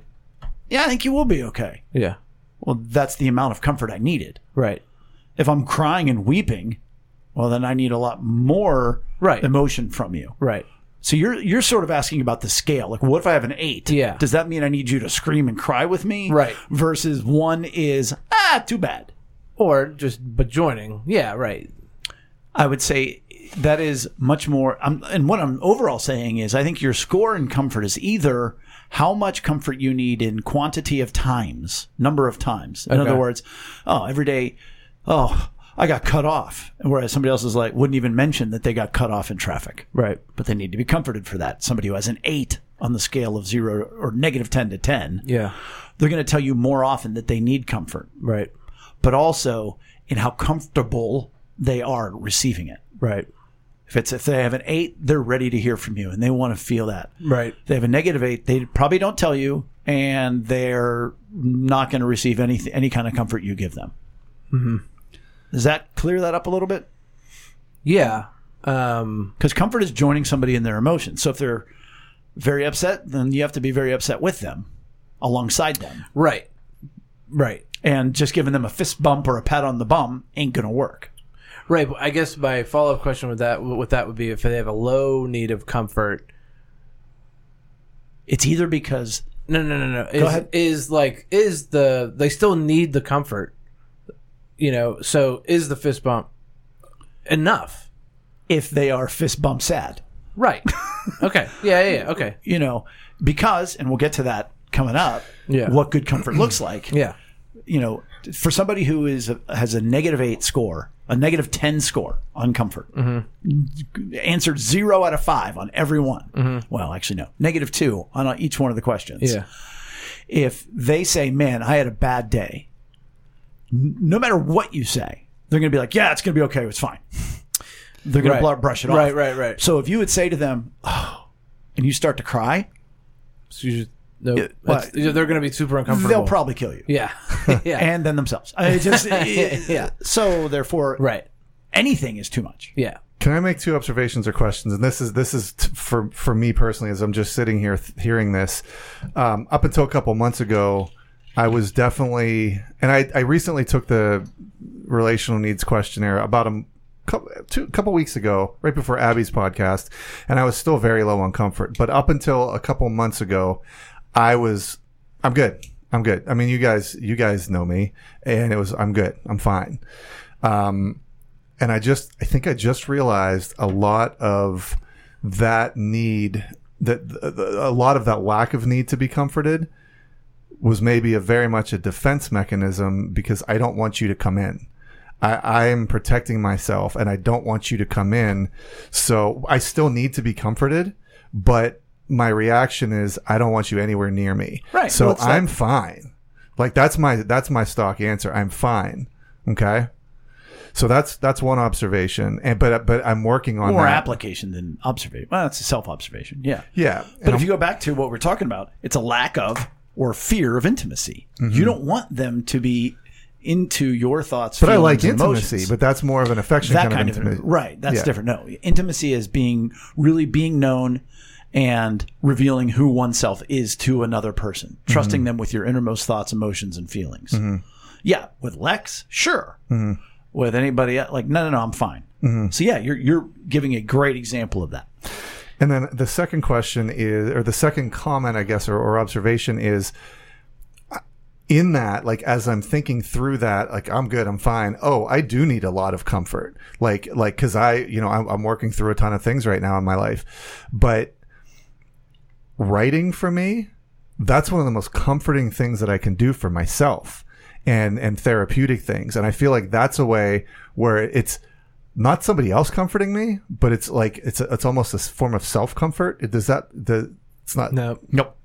[0.68, 1.82] yeah, I think you will be okay.
[1.92, 2.14] Yeah.
[2.60, 4.40] Well, that's the amount of comfort I needed.
[4.54, 4.82] Right.
[5.36, 6.78] If I'm crying and weeping,
[7.34, 9.44] well, then I need a lot more Right.
[9.44, 10.34] emotion from you.
[10.40, 10.66] Right.
[11.02, 12.88] So you're you're sort of asking about the scale.
[12.88, 13.90] Like, what if I have an eight?
[13.90, 14.16] Yeah.
[14.16, 16.30] Does that mean I need you to scream and cry with me?
[16.30, 16.56] Right.
[16.70, 19.12] Versus one is ah, too bad.
[19.56, 21.02] Or just but joining.
[21.06, 21.34] Yeah.
[21.34, 21.68] Right.
[22.54, 23.22] I would say
[23.56, 24.78] that is much more.
[24.82, 28.56] I'm, and what I'm overall saying is, I think your score in comfort is either
[28.90, 32.86] how much comfort you need in quantity of times, number of times.
[32.86, 33.10] In Okay.
[33.10, 33.42] other words,
[33.86, 34.56] oh, every day,
[35.06, 36.72] oh, I got cut off.
[36.82, 39.86] Whereas somebody else is like, wouldn't even mention that they got cut off in traffic.
[39.92, 40.18] Right.
[40.36, 41.62] But they need to be comforted for that.
[41.62, 45.22] Somebody who has an eight on the scale of zero or negative 10 to 10,
[45.24, 45.52] Yeah.
[45.98, 48.50] they're going to tell you more often that they need comfort, Right.
[49.02, 52.80] but also in how comfortable they are receiving it.
[53.00, 53.26] Right.
[53.88, 56.30] If it's if they have an eight, they're ready to hear from you and they
[56.30, 57.10] want to feel that.
[57.22, 57.54] Right.
[57.60, 62.00] If they have a negative eight, they probably don't tell you, and they're not going
[62.00, 63.92] to receive any any kind of comfort you give them.
[64.52, 64.76] Mm-hmm.
[65.52, 66.88] Does that clear that up a little bit?
[67.84, 68.26] Yeah.
[68.64, 69.34] Um.
[69.36, 71.20] Because comfort is joining somebody in their emotions.
[71.22, 71.66] So if they're
[72.36, 74.66] very upset, then you have to be very upset with them,
[75.20, 76.48] alongside them, Right.
[77.28, 77.66] Right.
[77.84, 80.64] and just giving them a fist bump or a pat on the bum ain't going
[80.64, 81.10] to work.
[81.68, 81.88] Right.
[81.98, 84.66] I guess my follow up question with that with that would be if they have
[84.66, 86.30] a low need of comfort.
[88.26, 90.08] It's either because No, no, no, no.
[90.10, 90.48] Is, ahead.
[90.52, 93.54] is like is the they still need the comfort?
[94.58, 95.00] You know.
[95.02, 96.28] So is the fist bump
[97.26, 97.90] enough?
[98.48, 100.02] if they are fist bump sad.
[100.36, 100.62] Right.
[101.22, 101.48] okay.
[101.62, 101.82] Yeah.
[101.82, 101.90] Yeah.
[101.90, 102.10] yeah.
[102.10, 102.36] Okay.
[102.42, 102.84] you know,
[103.22, 105.70] because, and we'll get to that coming up, Yeah.
[105.70, 106.92] what good comfort looks like.
[106.92, 107.14] Yeah.
[107.64, 112.18] You know, for somebody who is has a negative eight score, a negative 10 score
[112.34, 114.14] on comfort, mm-hmm.
[114.16, 116.30] answered zero out of five on every one.
[116.34, 116.74] Mm-hmm.
[116.74, 119.32] Well, actually, no, negative two on each one of the questions.
[119.32, 119.44] Yeah.
[120.28, 122.68] If they say, man, I had a bad day,
[123.72, 126.44] no matter what you say, they're going to be like, yeah, it's going to be
[126.44, 126.64] okay.
[126.64, 126.98] It's fine.
[128.04, 128.50] They're going Right.
[128.54, 128.96] to brush it off.
[128.96, 129.14] Right.
[129.14, 129.36] Right.
[129.36, 129.60] Right.
[129.60, 131.28] So if you would say to them, oh,
[131.76, 132.68] and you start to cry,
[133.48, 133.90] So you just,
[134.20, 136.08] no, Yeah, but- they're going to be super uncomfortable.
[136.08, 136.84] they'll probably kill you.
[136.86, 137.10] Yeah.
[137.64, 137.78] yeah.
[137.78, 138.52] And then themselves.
[138.56, 139.06] I just
[139.68, 139.90] Yeah.
[140.02, 141.26] So therefore, right.
[141.72, 142.72] anything is too much.
[142.76, 142.98] Yeah.
[143.20, 144.74] Can I make two observations or questions?
[144.74, 147.76] And this is this is t- for for me personally, as I'm just sitting here
[147.76, 148.64] th- hearing this.
[149.14, 150.90] Um, up until a couple months ago,
[151.36, 154.28] I was definitely, and I I recently took the
[154.84, 156.64] relational needs questionnaire about a
[157.06, 159.88] couple, two, couple weeks ago, right before Abby's podcast,
[160.28, 161.76] and I was still very low on comfort.
[161.78, 163.62] But up until a couple months ago,
[164.14, 164.78] I was,
[165.24, 165.64] I'm good.
[165.92, 166.24] I'm good.
[166.26, 167.92] I mean, you guys, you guys know me,
[168.24, 169.18] and it was, I'm good.
[169.26, 169.78] I'm fine.
[170.42, 171.00] Um,
[171.60, 174.76] and I just, I think I just realized a lot of
[175.22, 176.44] that need,
[176.80, 177.00] that
[177.60, 179.68] a lot of that lack of need to be comforted
[180.62, 184.38] was maybe a very much a defense mechanism because I don't want you to come
[184.38, 184.66] in.
[185.20, 188.48] I, I'm protecting myself and I don't want you to come in.
[188.90, 190.94] So I still need to be comforted,
[191.34, 194.62] but my reaction is I don't want you anywhere near me.
[194.72, 194.90] Right.
[194.90, 196.12] So Well, I'm like- fine.
[196.58, 198.32] Like that's my that's my stock answer.
[198.32, 199.08] I'm fine.
[199.48, 199.88] Okay.
[200.74, 203.96] So that's that's one observation, and but but I'm working on More that.
[203.96, 205.28] application than observation.
[205.30, 206.40] Well, that's a self observation.
[206.44, 206.62] Yeah.
[206.74, 209.66] yeah, But if you go back to what we're talking about, it's a lack of
[209.96, 211.26] or fear of intimacy.
[211.40, 211.56] Mm-hmm.
[211.56, 212.96] You don't want them to be
[213.42, 214.60] into your thoughts.
[214.60, 215.24] but I like intimacy,
[215.56, 215.68] emotions.
[215.68, 217.42] but that's more of an affection that kind, kind of of, intimacy.
[217.44, 217.80] right.
[217.80, 218.04] That's Yeah.
[218.04, 218.26] different.
[218.28, 221.00] No, intimacy is being really being known
[221.52, 225.24] and revealing who oneself is to another person, trusting Mm-hmm.
[225.26, 227.34] them with your innermost thoughts, emotions, and feelings.
[228.04, 229.58] Yeah, with Lex, sure.
[229.70, 230.00] Mm-hmm.
[230.32, 232.04] With anybody like no, no, no, I'm fine.
[232.52, 234.86] So yeah, you're you're giving a great example of that.
[235.62, 239.60] And then the second question is, or the second comment, I guess, or, or observation
[239.60, 239.92] is
[240.90, 240.98] uh,
[241.48, 244.76] in that, like, as I'm thinking through that, like, I'm good, I'm fine.
[244.82, 246.56] Oh, I do need a lot of comfort.
[246.80, 249.62] Like, like, cause I, you know, I'm, I'm working through a ton of things right
[249.62, 251.14] now in my life, but
[252.58, 253.68] writing for me,
[254.18, 257.24] that's one of the most comforting things that I can do for myself
[257.64, 259.14] and, and therapeutic things.
[259.14, 260.44] And I feel like that's a way
[260.74, 261.38] where it's,
[261.94, 265.44] not somebody else comforting me, but it's like it's a, it's almost a form of
[265.44, 266.30] self comfort.
[266.30, 267.12] Does that the
[267.42, 268.36] it's not No, Nope.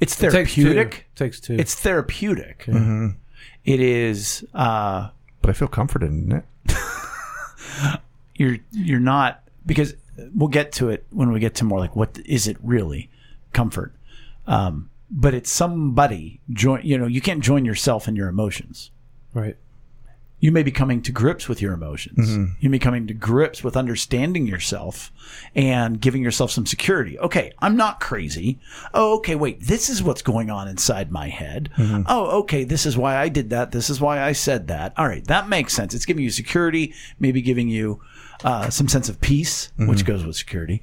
[0.00, 0.62] It's Takes two.
[0.62, 1.06] therapeutic.
[1.14, 1.54] Takes two.
[1.54, 2.64] It's therapeutic.
[3.64, 4.44] It is.
[4.54, 5.10] Uh,
[5.42, 6.74] but I feel comforted in it.
[8.34, 9.94] you're you're not because
[10.34, 13.10] we'll get to it when we get to more like what is it really
[13.52, 13.92] comfort.
[14.46, 16.80] Um, but it's somebody join.
[16.84, 18.90] You know, you can't join yourself in your emotions.
[19.34, 19.56] right.
[20.40, 22.30] You may be coming to grips with your emotions.
[22.30, 22.44] Mm-hmm.
[22.60, 25.12] You may be coming to grips with understanding yourself
[25.54, 27.18] and giving yourself some security.
[27.18, 28.58] Okay, I'm not crazy.
[28.94, 31.70] Oh, okay, wait, this is what's going on inside my head.
[31.76, 32.02] Mm-hmm.
[32.06, 33.70] Oh, okay, this is why I did that.
[33.70, 34.94] This is why I said that.
[34.96, 35.94] All right, that makes sense.
[35.94, 38.00] It's giving you security, maybe giving you
[38.42, 39.88] uh, some sense of peace, mm-hmm.
[39.88, 40.82] which goes with security,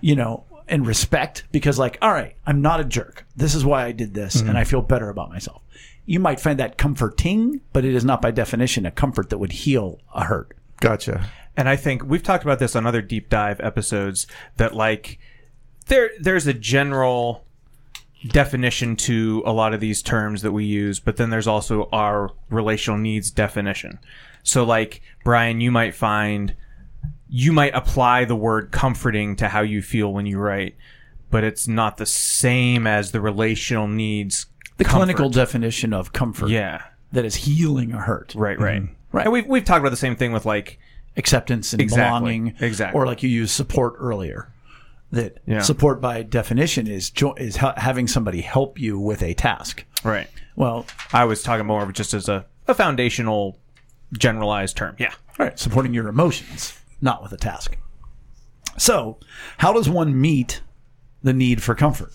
[0.00, 3.24] you know, and respect because, like, all right, I'm not a jerk.
[3.36, 5.62] This is why I did this, and I feel better about myself.
[6.06, 9.52] You might find that comforting, but it is not by definition a comfort that would
[9.52, 10.56] heal a hurt.
[10.80, 11.28] Gotcha.
[11.56, 14.26] And I think we've talked about this on other deep dive episodes
[14.56, 15.18] that like
[15.86, 17.44] there there's a general
[18.28, 22.30] definition to a lot of these terms that we use, but then there's also our
[22.50, 23.98] relational needs definition.
[24.42, 26.54] So like Brian, you might find
[27.28, 30.76] you might apply the word comforting to how you feel when you write,
[31.30, 34.46] but it's not the same as the relational needs
[34.78, 34.96] The comfort.
[34.98, 36.82] clinical definition of comfort Yeah.
[37.12, 38.34] that is healing a hurt.
[38.36, 38.82] Right, right.
[38.82, 38.92] Mm-hmm.
[39.12, 39.24] Right.
[39.26, 40.78] And we've we've talked about the same thing with like
[41.16, 42.04] Acceptance and Exactly.
[42.06, 42.54] belonging.
[42.60, 43.00] Exactly.
[43.00, 44.52] Or like you used support earlier.
[45.12, 45.60] That Yeah.
[45.62, 49.84] support by definition is jo- is ha- having somebody help you with a task.
[50.04, 50.28] right.
[50.56, 53.58] Well, I was talking more of just as a, a foundational
[54.18, 54.96] generalized term.
[54.98, 55.12] Yeah.
[55.38, 57.76] all right, supporting your emotions, not with a task.
[58.78, 59.18] So,
[59.58, 60.60] how does one meet
[61.22, 62.12] the need for comfort?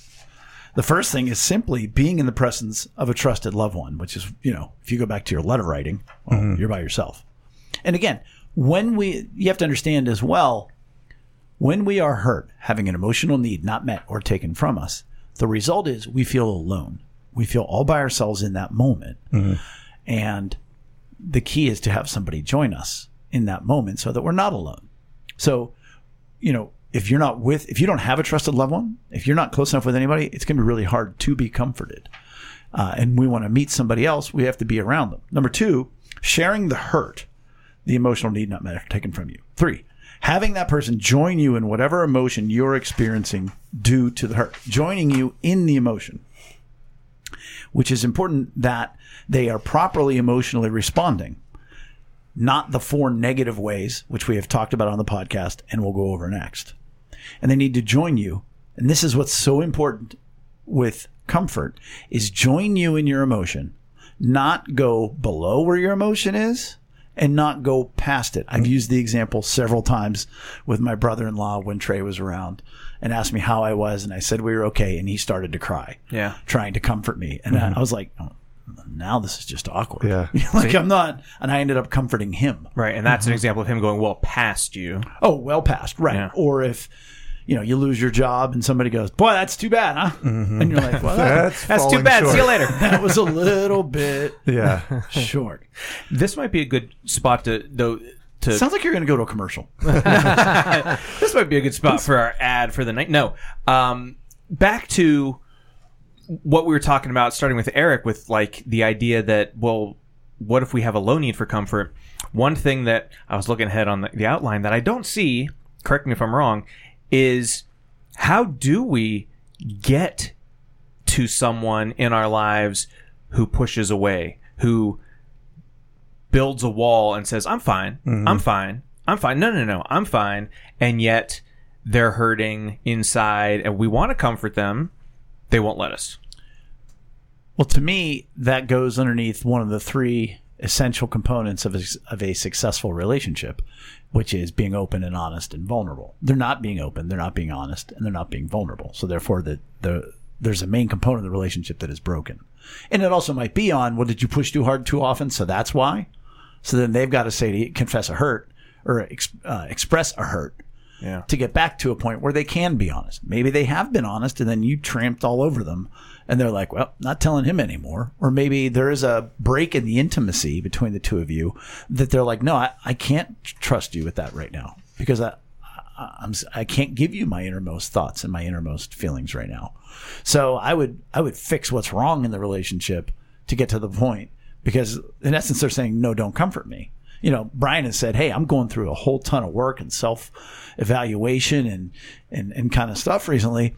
[0.76, 4.16] The first thing is simply being in the presence of a trusted loved one, which
[4.16, 6.60] is, you know, if you go back to your letter writing, well, mm-hmm.
[6.60, 7.26] you're by yourself.
[7.84, 8.22] And again,
[8.56, 10.70] when we, you have to understand as well,
[11.58, 15.04] when we are hurt, having an emotional need not met or taken from us,
[15.36, 17.02] the result is we feel alone.
[17.34, 19.18] We feel all by ourselves in that moment.
[19.32, 19.54] Mm-hmm.
[20.08, 20.58] And
[21.20, 24.54] the key is to have somebody join us in that moment so that we're not
[24.54, 24.90] alone.
[25.38, 25.74] So,
[26.40, 29.26] you know, if you're not with, if you don't have a trusted loved one, if
[29.26, 32.10] you're not close enough with anybody, it's going to be really hard to be comforted.
[32.74, 35.22] Uh, and we want to meet somebody else, we have to be around them.
[35.32, 35.90] Number two,
[36.22, 37.26] sharing the hurt,
[37.86, 39.40] the emotional need not taken from you.
[39.56, 39.86] Three,
[40.22, 45.10] having that person join you in whatever emotion you're experiencing due to the hurt, joining
[45.12, 46.24] you in the emotion,
[47.72, 48.96] which is important that
[49.28, 51.38] they are properly emotionally responding
[52.36, 55.94] not the four negative ways, which we have talked about on the podcast and we'll
[55.94, 56.74] go over next.
[57.42, 58.44] And they need to join you.
[58.76, 60.16] And this is what's so important
[60.66, 63.76] with comfort is join you in your emotion,
[64.20, 66.78] not go below where your emotion is
[67.16, 68.46] and not go past it.
[68.48, 68.72] I've mm-hmm.
[68.72, 70.28] used the example several times
[70.66, 72.62] with my brother-in-law when Trey was around
[73.02, 74.04] and asked me how I was.
[74.04, 74.98] And I said we were okay.
[74.98, 76.36] And he started to cry Yeah.
[76.46, 77.40] trying to comfort me.
[77.44, 77.78] And I, mm-hmm.
[77.78, 78.32] I was like, oh,
[78.88, 80.08] now this is just awkward.
[80.10, 80.28] Yeah.
[80.54, 82.68] like I'm not, and I ended up comforting him.
[82.76, 85.02] Right, and that's an example of him going well past you.
[85.22, 86.16] Oh, well past, right?
[86.16, 86.30] Yeah.
[86.36, 86.90] Or if
[87.46, 90.72] you know you lose your job and somebody goes, "Boy, that's too bad, huh?" And
[90.72, 92.22] you're like, "Well, that, That's, That's too bad.
[92.24, 92.34] short.
[92.34, 92.68] See you later.
[92.80, 95.02] that was a little bit Yeah.
[95.10, 95.68] short."
[96.10, 98.00] this might be a good spot to though.
[98.42, 99.70] To Sounds like you're going to go to a commercial.
[99.82, 103.10] this might be a good spot for our ad for the night.
[103.10, 103.36] No,
[103.68, 104.16] um,
[104.50, 105.41] back to
[106.44, 109.98] what we were talking about, starting with Eric, with like the idea that well,
[110.40, 111.94] what if we have a low need for comfort?
[112.32, 115.50] One thing that I was looking ahead on the, the outline that I don't see,
[115.84, 116.66] correct me if I'm wrong,
[117.12, 117.64] is
[118.16, 119.28] how do we
[119.82, 120.32] get
[121.08, 122.88] to someone in our lives
[123.30, 125.00] who pushes away, who
[126.32, 128.28] builds a wall and says, I'm fine, mm-hmm.
[128.28, 129.40] I'm fine, I'm fine.
[129.40, 130.50] No, no, no, I'm fine.
[130.80, 131.42] And yet
[131.86, 134.92] they're hurting inside and we want to comfort them.
[135.50, 136.18] They won't let us.
[137.62, 142.24] Well, to me, that goes underneath one of the three essential components of a, of
[142.24, 143.62] a successful relationship,
[144.12, 146.16] which is being open and honest and vulnerable.
[146.24, 148.94] They're not being open, they're not being honest, and they're not being vulnerable.
[148.96, 152.40] So therefore, the, the there's a main component of the relationship that is broken.
[152.90, 155.30] And it also might be on, well, did you push too hard too often?
[155.30, 156.08] So that's why.
[156.64, 158.50] So then they've got to say to confess a hurt
[158.86, 160.56] or ex, uh, express a hurt
[161.00, 161.22] Yeah.
[161.28, 163.22] to get back to a point where they can be honest.
[163.24, 165.90] Maybe they have been honest and then you tramped all over them
[166.28, 168.12] and they're like, well, not telling him anymore.
[168.20, 171.56] Or maybe there is a break in the intimacy between the two of you
[171.90, 175.36] that they're like, no, I, I can't trust you with that right now because I,
[175.98, 179.74] I'm, I can't give you my innermost thoughts and my innermost feelings right now.
[180.24, 183.12] So I would, I would fix what's wrong in the relationship
[183.48, 184.32] to get to the point
[184.64, 186.92] because in essence, they're saying, no, don't comfort me
[187.22, 189.94] you know, Brian has said, Hey, I'm going through a whole ton of work and
[189.94, 190.32] self
[190.78, 191.92] evaluation and,
[192.32, 193.76] and, and kind of stuff recently.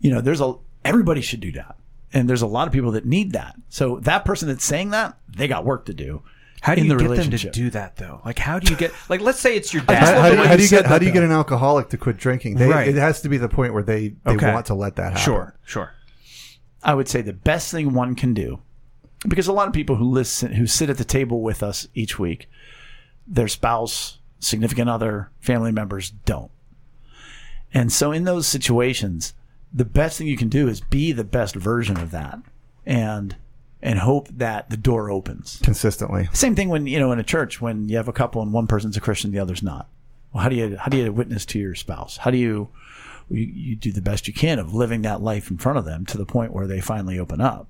[0.00, 0.54] You know, there's a,
[0.84, 1.76] everybody should do that.
[2.12, 3.56] And there's a lot of people that need that.
[3.68, 6.22] So that person that's saying that, they got work to do.
[6.60, 8.20] How do in you the get them to do that though?
[8.24, 9.98] Like, how do you get, like, let's say it's your dad.
[10.04, 11.14] how the do, how you do you get how do you though.
[11.14, 12.56] get an alcoholic to quit drinking?
[12.56, 12.88] They, Right.
[12.88, 14.52] It has to be the point where they, they Okay.
[14.52, 15.22] want to let that happen.
[15.22, 15.92] Sure, sure.
[16.82, 18.60] I would say the best thing one can do,
[19.26, 22.18] because a lot of people who listen, who sit at the table with us each
[22.18, 22.48] week,
[23.26, 26.50] their spouse, significant other, family members don't.
[27.74, 29.34] And so in those situations,
[29.72, 32.38] the best thing you can do is be the best version of that
[32.84, 33.36] and
[33.82, 35.58] and hope that the door opens.
[35.62, 36.28] Consistently.
[36.32, 38.68] Same thing when, you know, in a church when you have a couple and one
[38.68, 39.88] person's a Christian, the other's not.
[40.32, 42.18] Well, how do you how do you witness to your spouse?
[42.18, 42.68] How do you
[43.28, 46.06] you, you do the best you can of living that life in front of them
[46.06, 47.66] to the point where they finally open up,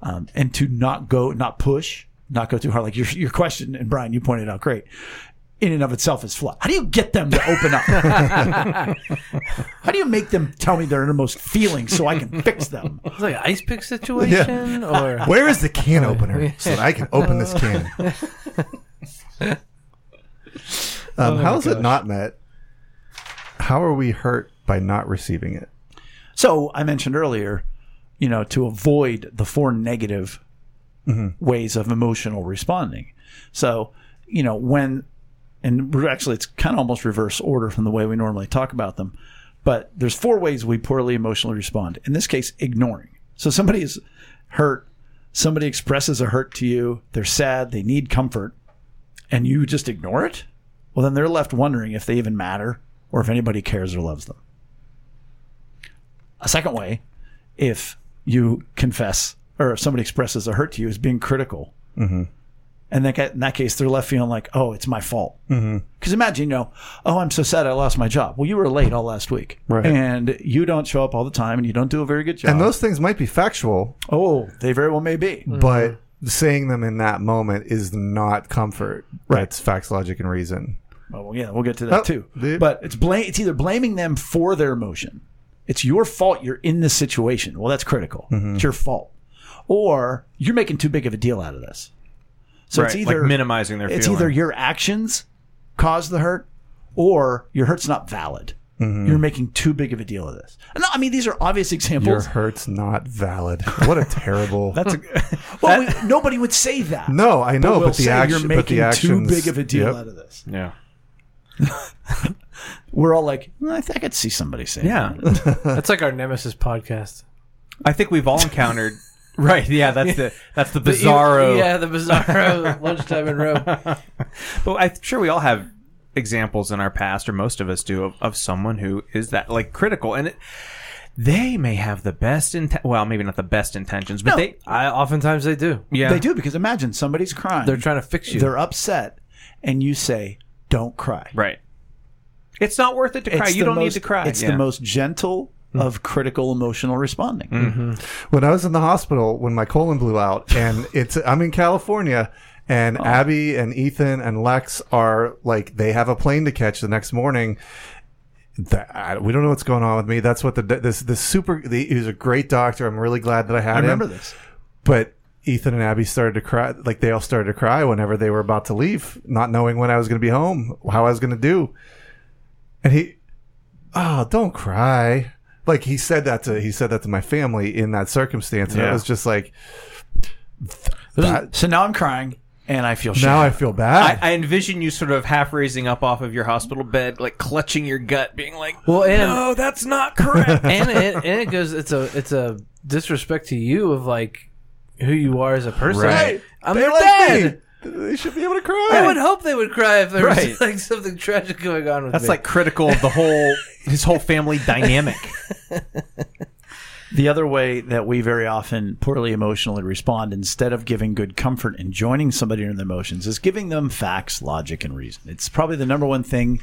[0.00, 2.84] um, and to not go, not push, not go too hard.
[2.84, 4.84] Like your your question, and Brian, you pointed out great.
[5.62, 6.56] In and of itself is flawed.
[6.58, 7.82] How do you get them to open up?
[9.82, 13.00] How do you make them tell me their innermost feelings so I can fix them?
[13.04, 16.90] It's like an ice pick situation, or Where is the can opener so that I
[16.90, 17.88] can open this can?
[21.16, 22.40] um, how is it not met?
[23.60, 25.68] How are we hurt by not receiving it?
[26.34, 27.62] So I mentioned earlier,
[28.18, 30.40] you know, to avoid the four negative
[31.38, 33.12] ways of emotional responding.
[33.52, 33.92] So,
[34.26, 35.04] you know, when,
[35.62, 38.72] and we're actually, it's kind of almost reverse order from the way we normally talk
[38.72, 39.16] about them,
[39.64, 41.98] but there's four ways we poorly emotionally respond.
[42.04, 43.10] In this case, ignoring.
[43.36, 44.00] So somebody is
[44.48, 44.88] hurt,
[45.32, 48.54] somebody expresses a hurt to you, they're sad, they need comfort,
[49.30, 50.44] and you just ignore it.
[50.94, 54.26] Well, then they're left wondering if they even matter or if anybody cares or loves
[54.26, 54.36] them.
[56.40, 57.00] A second way,
[57.56, 61.72] if you confess or if somebody expresses a hurt to you, is being critical.
[61.96, 62.24] Mm-hmm.
[62.92, 65.38] And that, in that case, they're left feeling like, oh, it's my fault.
[65.48, 66.12] Because mm-hmm.
[66.12, 66.72] imagine, you know,
[67.06, 68.34] oh, I'm so sad I lost my job.
[68.36, 69.60] Well, you were late all last week.
[69.66, 69.86] Right.
[69.86, 72.36] And you don't show up all the time and you don't do a very good
[72.36, 72.50] job.
[72.50, 75.42] And those things might be factual, oh, they very well may be.
[75.46, 79.06] but saying them in that moment is not comfort.
[79.26, 79.44] Right.
[79.44, 80.76] It's facts, logic, and reason.
[81.10, 82.24] Well, yeah, we'll get to that Oh, too.
[82.36, 83.24] the- But it's blame.
[83.26, 85.22] It's either blaming them for their emotion.
[85.66, 86.42] It's your fault.
[86.42, 87.58] You're in this situation.
[87.58, 88.28] Well, that's critical.
[88.30, 88.54] Mm-hmm.
[88.56, 89.12] It's your fault,
[89.66, 91.90] or you're making too big of a deal out of this.
[92.72, 94.18] So it's either like minimizing their It's feeling.
[94.22, 95.26] either your actions
[95.76, 96.48] cause the hurt,
[96.94, 98.54] or your hurt's not valid.
[98.80, 99.06] Mm-hmm.
[99.06, 100.56] You're making too big of a deal of this.
[100.74, 102.08] And I mean, these are obvious examples.
[102.08, 103.62] Your hurt's not valid.
[103.86, 104.72] What a terrible.
[104.76, 105.00] That's a,
[105.62, 107.08] well, we, nobody would say that.
[107.10, 109.48] no, I know, we'll but the say action, you're but making the actions, too big
[109.48, 109.94] of a deal Yep.
[109.94, 110.44] out of this.
[110.50, 110.72] Yeah.
[112.92, 115.14] We're all like, "Well, I, think I could see somebody saying, Yeah.
[115.18, 117.24] that." that's like our nemesis podcast.
[117.84, 118.92] I think we've all encountered.
[119.36, 119.68] Right.
[119.68, 119.90] Yeah.
[119.92, 121.56] That's the that's the bizarro.
[121.56, 123.64] yeah, the bizarro lunchtime in Rome.
[124.64, 125.70] But I'm sure we all have
[126.14, 129.48] examples in our past, or most of us do, of, of someone who is that
[129.50, 130.14] like critical.
[130.14, 130.36] And it,
[131.16, 134.36] they may have the best inten- well, maybe not the best intentions, but No.
[134.36, 135.84] they I oftentimes they do.
[135.90, 136.10] yeah.
[136.10, 137.66] They do because imagine somebody's crying.
[137.66, 138.40] They're trying to fix you.
[138.40, 139.18] They're upset,
[139.62, 141.58] and you say, "Don't cry." Right.
[142.60, 143.46] It's not worth it to cry.
[143.46, 144.26] It's You the don't need most- to cry.
[144.28, 144.50] It's Yeah.
[144.52, 145.80] the most gentle Hmm.
[145.80, 147.48] of critical emotional responding.
[147.48, 147.92] Mm-hmm.
[148.34, 151.50] when I was in the hospital when my colon blew out, and it's I'm in
[151.50, 152.30] California,
[152.68, 153.04] and Oh.
[153.04, 157.12] Abby and Ethan and Lex are like they have a plane to catch the next
[157.12, 157.56] morning.
[158.58, 160.20] That, I, we don't know what's going on with me.
[160.20, 161.62] That's what the this this super.
[161.66, 162.86] The, he was a great doctor.
[162.86, 163.98] I'm really glad that I had I him.
[164.00, 164.34] this.
[164.84, 165.14] But
[165.44, 166.72] Ethan and Abby started to cry.
[166.84, 169.90] Like they all started to cry whenever they were about to leave, not knowing when
[169.90, 171.74] I was going to be home, how I was going to do.
[172.84, 173.16] And he,
[173.94, 175.32] oh, don't cry.
[175.66, 178.82] Like he said that to he said that to my family in that circumstance, and
[178.82, 179.52] it was just like
[181.16, 182.36] that- So now I'm crying,
[182.68, 183.28] and I feel shame.
[183.28, 184.18] now I feel bad.
[184.22, 187.84] I envision you sort of half raising up off of your hospital bed, like clutching
[187.84, 191.72] your gut, being like, Well, and "No, that's not correct." and it, and it goes.
[191.72, 194.50] It's a it's a disrespect to you of like
[195.00, 196.02] who you are as a person.
[196.02, 196.42] Right.
[196.62, 197.54] I'm They their like dad.
[197.54, 197.58] me.
[197.82, 198.90] They should be able to cry.
[198.92, 200.50] I would hope they would cry if there Right.
[200.50, 202.28] was like something tragic going on with that's me.
[202.28, 203.54] like critical of the whole
[203.84, 205.16] his whole family dynamic.
[207.14, 211.78] The other way that we very often poorly emotionally respond, instead of giving good comfort
[211.78, 215.20] and joining somebody in their emotions, is giving them facts, logic, and reason.
[215.26, 216.62] It's probably the number one thing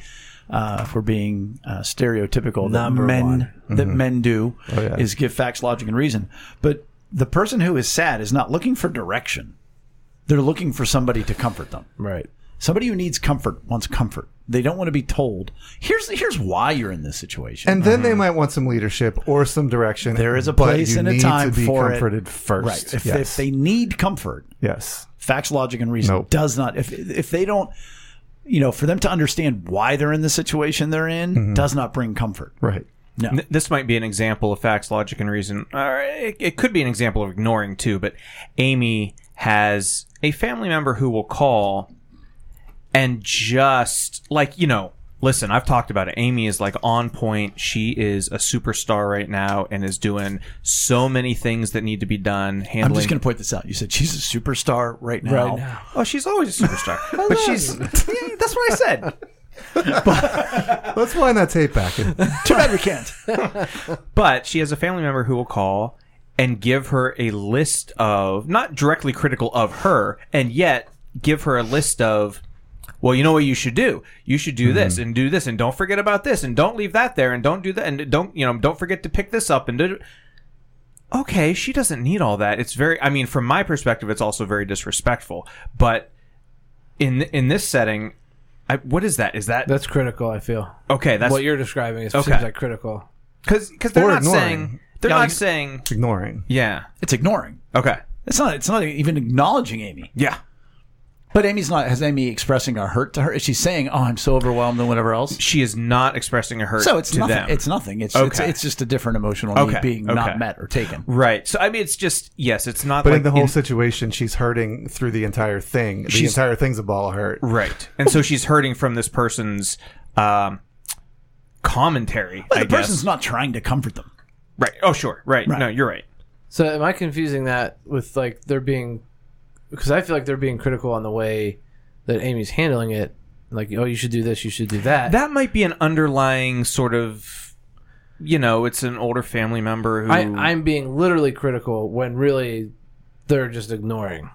[0.49, 3.25] uh, for being uh, stereotypical Number that men
[3.67, 3.77] one.
[3.77, 4.97] that men do Oh, yeah.
[4.97, 6.27] is give facts, logic, and reason.
[6.63, 9.53] But the person who is sad is not looking for direction;
[10.29, 11.85] they're looking for somebody to comfort them.
[11.97, 12.29] right.
[12.61, 14.27] Somebody who needs comfort wants comfort.
[14.49, 15.53] They don't want to be told.
[15.79, 17.71] Here's here's why you're in this situation.
[17.71, 18.17] and then they mm-hmm.
[18.17, 20.15] might want some leadership or some direction.
[20.15, 21.91] There is a but place you and a need time to be for it.
[21.91, 22.67] comforted first.
[22.67, 22.93] Right.
[22.93, 23.15] If, yes.
[23.17, 25.07] if they need comfort, yes.
[25.17, 26.29] facts, logic, and reason Nope.
[26.29, 26.75] does not.
[26.75, 27.69] If if they don't,
[28.43, 31.53] you know, for them to understand why they're in the situation they're in, mm-hmm.
[31.53, 32.53] does not bring comfort.
[32.59, 32.85] Right.
[33.17, 33.29] No.
[33.29, 35.65] N- This might be an example of facts, logic, and reason.
[35.71, 37.99] Or it, it could be an example of ignoring too.
[37.99, 38.15] But
[38.57, 41.91] Amy has a family member who will call
[42.93, 44.93] and just like you know.
[45.21, 46.13] Listen, I've talked about it.
[46.15, 47.59] Amy is like on point.
[47.59, 52.05] She is a superstar right now and is doing so many things that need to
[52.05, 52.61] be done.
[52.61, 52.85] Handling.
[52.85, 53.65] I'm just going to point this out.
[53.65, 55.47] You said she's a superstar right now.
[55.47, 55.81] Right now.
[55.93, 56.99] Oh, she's always a superstar.
[57.27, 57.77] but she's.
[57.77, 59.13] Yeah, that's what I said.
[60.95, 61.99] Let's wind that tape back.
[61.99, 62.15] in.
[62.45, 63.11] Too bad we can't.
[64.15, 65.99] But she has a family member who will call
[66.39, 70.87] and give her a list of not directly critical of her, and yet
[71.21, 72.41] give her a list of,
[73.01, 74.03] well, you know what you should do.
[74.23, 75.01] You should do this mm-hmm.
[75.03, 77.61] and do this, and don't forget about this, and don't leave that there, and don't
[77.61, 79.99] do that, and don't you know, don't forget to pick this up, and do.
[81.13, 82.57] Okay, she doesn't need all that.
[82.57, 83.01] It's very.
[83.01, 85.45] I mean, from my perspective, it's also very disrespectful.
[85.77, 86.09] But
[86.99, 88.13] in in this setting,
[88.69, 89.35] I, what is that?
[89.35, 90.29] Is that That's critical.
[90.29, 91.17] I feel okay?
[91.17, 92.31] That's what you're describing is Okay.
[92.31, 93.09] seems like critical.
[93.43, 94.39] because because they're Or not ignoring.
[94.39, 96.43] saying they're Yeah, not like- saying Ignoring.
[96.47, 96.83] yeah.
[97.01, 97.59] It's ignoring.
[97.75, 97.97] Okay.
[98.25, 98.53] It's not.
[98.55, 100.11] It's not even acknowledging Amy.
[100.15, 100.35] Yeah.
[101.31, 101.87] But Amy's not.
[101.87, 103.31] Has Amy expressing a hurt to her?
[103.31, 105.39] Is she saying, "Oh, I'm so overwhelmed" and whatever else?
[105.39, 107.35] She is not expressing a hurt So it's to nothing.
[107.35, 107.49] them.
[107.51, 108.01] It's nothing.
[108.01, 108.49] It's, it's Okay.
[108.49, 109.73] it's just a different emotional Okay.
[109.75, 110.15] need being Okay.
[110.15, 111.03] not met or taken.
[111.05, 111.47] right.
[111.47, 113.03] So I mean, it's just yes, it's not.
[113.03, 116.03] But like in the whole situation, she's hurting through the entire thing.
[116.03, 117.37] The She's- entire thing's a ball of hurt.
[117.43, 119.77] right, and so she's hurting from this person's
[120.17, 120.59] um,
[121.61, 122.45] commentary.
[122.49, 122.79] But I the guess.
[122.81, 124.11] person's not trying to comfort them.
[124.59, 124.73] Right.
[124.83, 125.23] Oh, sure.
[125.25, 125.47] Right.
[125.47, 125.59] Right.
[125.59, 126.05] No, you're right.
[126.49, 129.01] So am I confusing that with like they're being
[129.69, 131.59] because I feel like they're being critical on the way
[132.05, 133.15] that Amy's handling it.
[133.51, 135.11] Like, oh, you should do this, you should do that.
[135.11, 137.55] That might be an underlying sort of,
[138.19, 142.71] you know, it's an older family member who I, I'm being literally critical when really
[143.27, 144.29] they're just ignoring.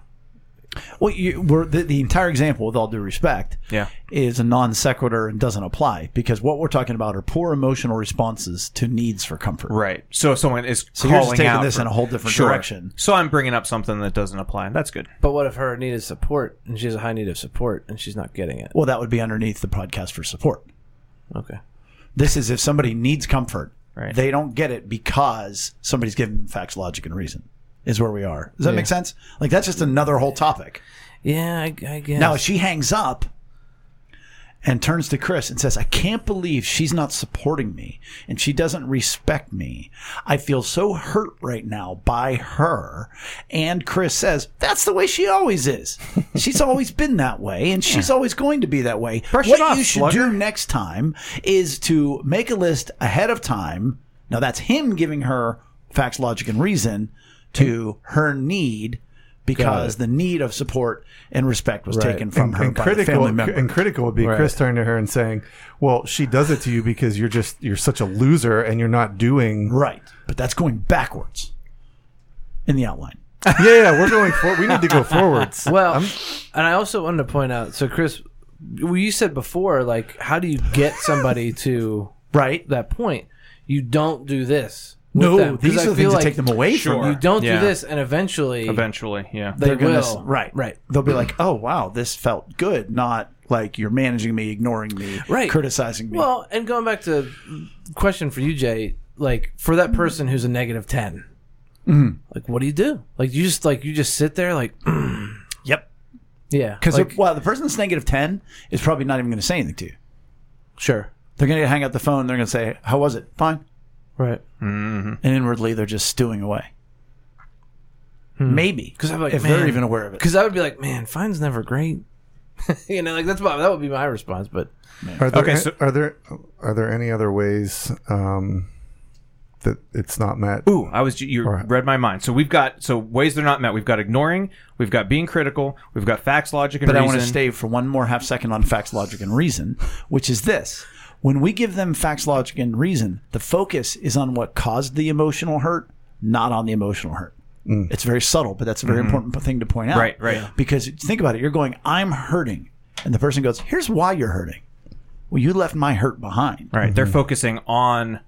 [0.99, 3.87] Well, you, we're, the, the entire example, with all due respect, yeah.
[4.11, 7.95] is a non sequitur and doesn't apply because what we're talking about are poor emotional
[7.97, 9.71] responses to needs for comfort.
[9.71, 10.03] Right.
[10.11, 12.33] So if someone is So you're just taking out this for- in a whole different
[12.35, 12.47] Sure.
[12.49, 12.93] direction.
[12.95, 14.69] So I'm bringing up something that doesn't apply.
[14.69, 15.07] That's good.
[15.21, 17.99] But what if her needed support and she has a high need of support and
[17.99, 18.71] she's not getting it?
[18.75, 20.63] Well, that would be underneath the podcast for support.
[21.35, 21.59] Okay.
[22.15, 24.13] This is if somebody needs comfort, Right.
[24.13, 27.43] they don't get it because somebody's giving them facts, logic, and reason.
[27.85, 28.51] Is where we are.
[28.57, 28.75] Does that Yeah.
[28.77, 29.13] make sense?
[29.39, 30.81] Like that's just another whole topic.
[31.23, 32.19] Yeah, I, I guess.
[32.19, 33.25] Now, if she hangs up
[34.67, 38.51] and turns to Chris and says, I can't believe she's not supporting me and she
[38.51, 39.91] doesn't respect me.
[40.25, 43.09] I feel so hurt right now by her.
[43.51, 45.99] And Chris says, That's the way she always is.
[46.35, 49.21] She's always been that way and she's always going to be that way.
[49.31, 50.29] Brush what off, you should slugger.
[50.29, 53.99] do next time is to make a list ahead of time.
[54.31, 55.59] Now, that's him giving her
[55.91, 57.11] facts, logic, and reason
[57.55, 58.99] to her need
[59.45, 62.13] because the need of support and respect was Right.
[62.13, 63.53] taken from and, her and by the critical family member.
[63.53, 64.37] and critical would be Right.
[64.37, 65.43] Chris turning to her and saying,
[65.79, 68.89] "Well, she does it to you because you're just you're such a loser and you're
[68.89, 71.51] not doing." right, but that's going backwards
[72.65, 73.19] in the outline.
[73.45, 73.53] yeah,
[73.83, 74.55] yeah, we're going for.
[74.59, 75.67] We need to go forwards.
[75.71, 75.95] Well,
[76.55, 77.75] and I also wanted to point out.
[77.75, 78.23] So, Chris,
[78.81, 82.67] well, you said before, like, how do you get somebody to Right?
[82.69, 83.25] that point?
[83.67, 84.95] You don't do this.
[85.15, 87.01] With No, them, 'Cause these I are the things like to take them away Sure.
[87.01, 87.59] from You don't Yeah.
[87.61, 89.53] do this, and eventually, Eventually, yeah.
[89.57, 90.23] they They're gonna, will.
[90.23, 90.77] right, right.
[90.91, 95.21] They'll be like, "Oh, wow, this felt good," not like you're managing me, ignoring me,
[95.29, 95.49] Right.
[95.49, 96.17] criticizing me.
[96.19, 97.29] Well, and going back to
[97.95, 101.23] question for you, Jay, like for that person who's a negative 10
[101.87, 102.17] Mm-hmm.
[102.33, 103.03] like what do you do?
[103.17, 104.73] Like you just like you just sit there, like
[105.65, 105.89] yep.
[106.49, 108.41] yeah, Because like, well, the person that's negative ten
[108.71, 109.93] is probably not even going to say anything to you.
[110.77, 112.27] sure, They're going to hang up the phone.
[112.27, 113.27] They're going to say, "How was it?
[113.37, 113.59] Fine."
[114.17, 114.41] Right.
[114.59, 116.71] And inwardly, they're just stewing away.
[118.37, 120.19] Maybe Because I'm like, if man, they're even aware of it.
[120.19, 121.99] Because I would be like, man, fine's never great.
[122.89, 124.47] you know, like that's my, that would be my response.
[124.49, 124.69] But
[125.21, 126.17] Are there Okay, so- are there
[126.59, 128.67] are there any other ways um,
[129.61, 130.67] that it's not met?
[130.67, 132.23] Ooh, I was you Or- read my mind.
[132.23, 133.73] So we've got so ways they're not met.
[133.73, 134.49] We've got ignoring.
[134.77, 135.77] We've got being critical.
[135.93, 138.51] We've got facts, logic, and But I want to stay for one more half second
[138.51, 139.77] on facts, logic, and reason,
[140.09, 140.85] which is this.
[141.25, 145.09] When we give them facts, logic, and reason, the focus is on what caused the
[145.09, 145.89] emotional hurt,
[146.21, 147.33] not on the emotional hurt.
[147.65, 147.91] Mm.
[147.91, 149.07] It's very subtle, but that's a very mm-hmm.
[149.07, 149.97] important thing to point out.
[149.97, 150.51] Right, right.
[150.55, 151.41] Because think about it.
[151.41, 152.69] You're going, I'm hurting.
[153.03, 154.61] And the person goes, here's why you're hurting.
[155.31, 156.69] Well, you left my hurt behind.
[156.71, 156.93] Right.
[156.93, 157.13] They're mm-hmm.
[157.13, 158.19] focusing on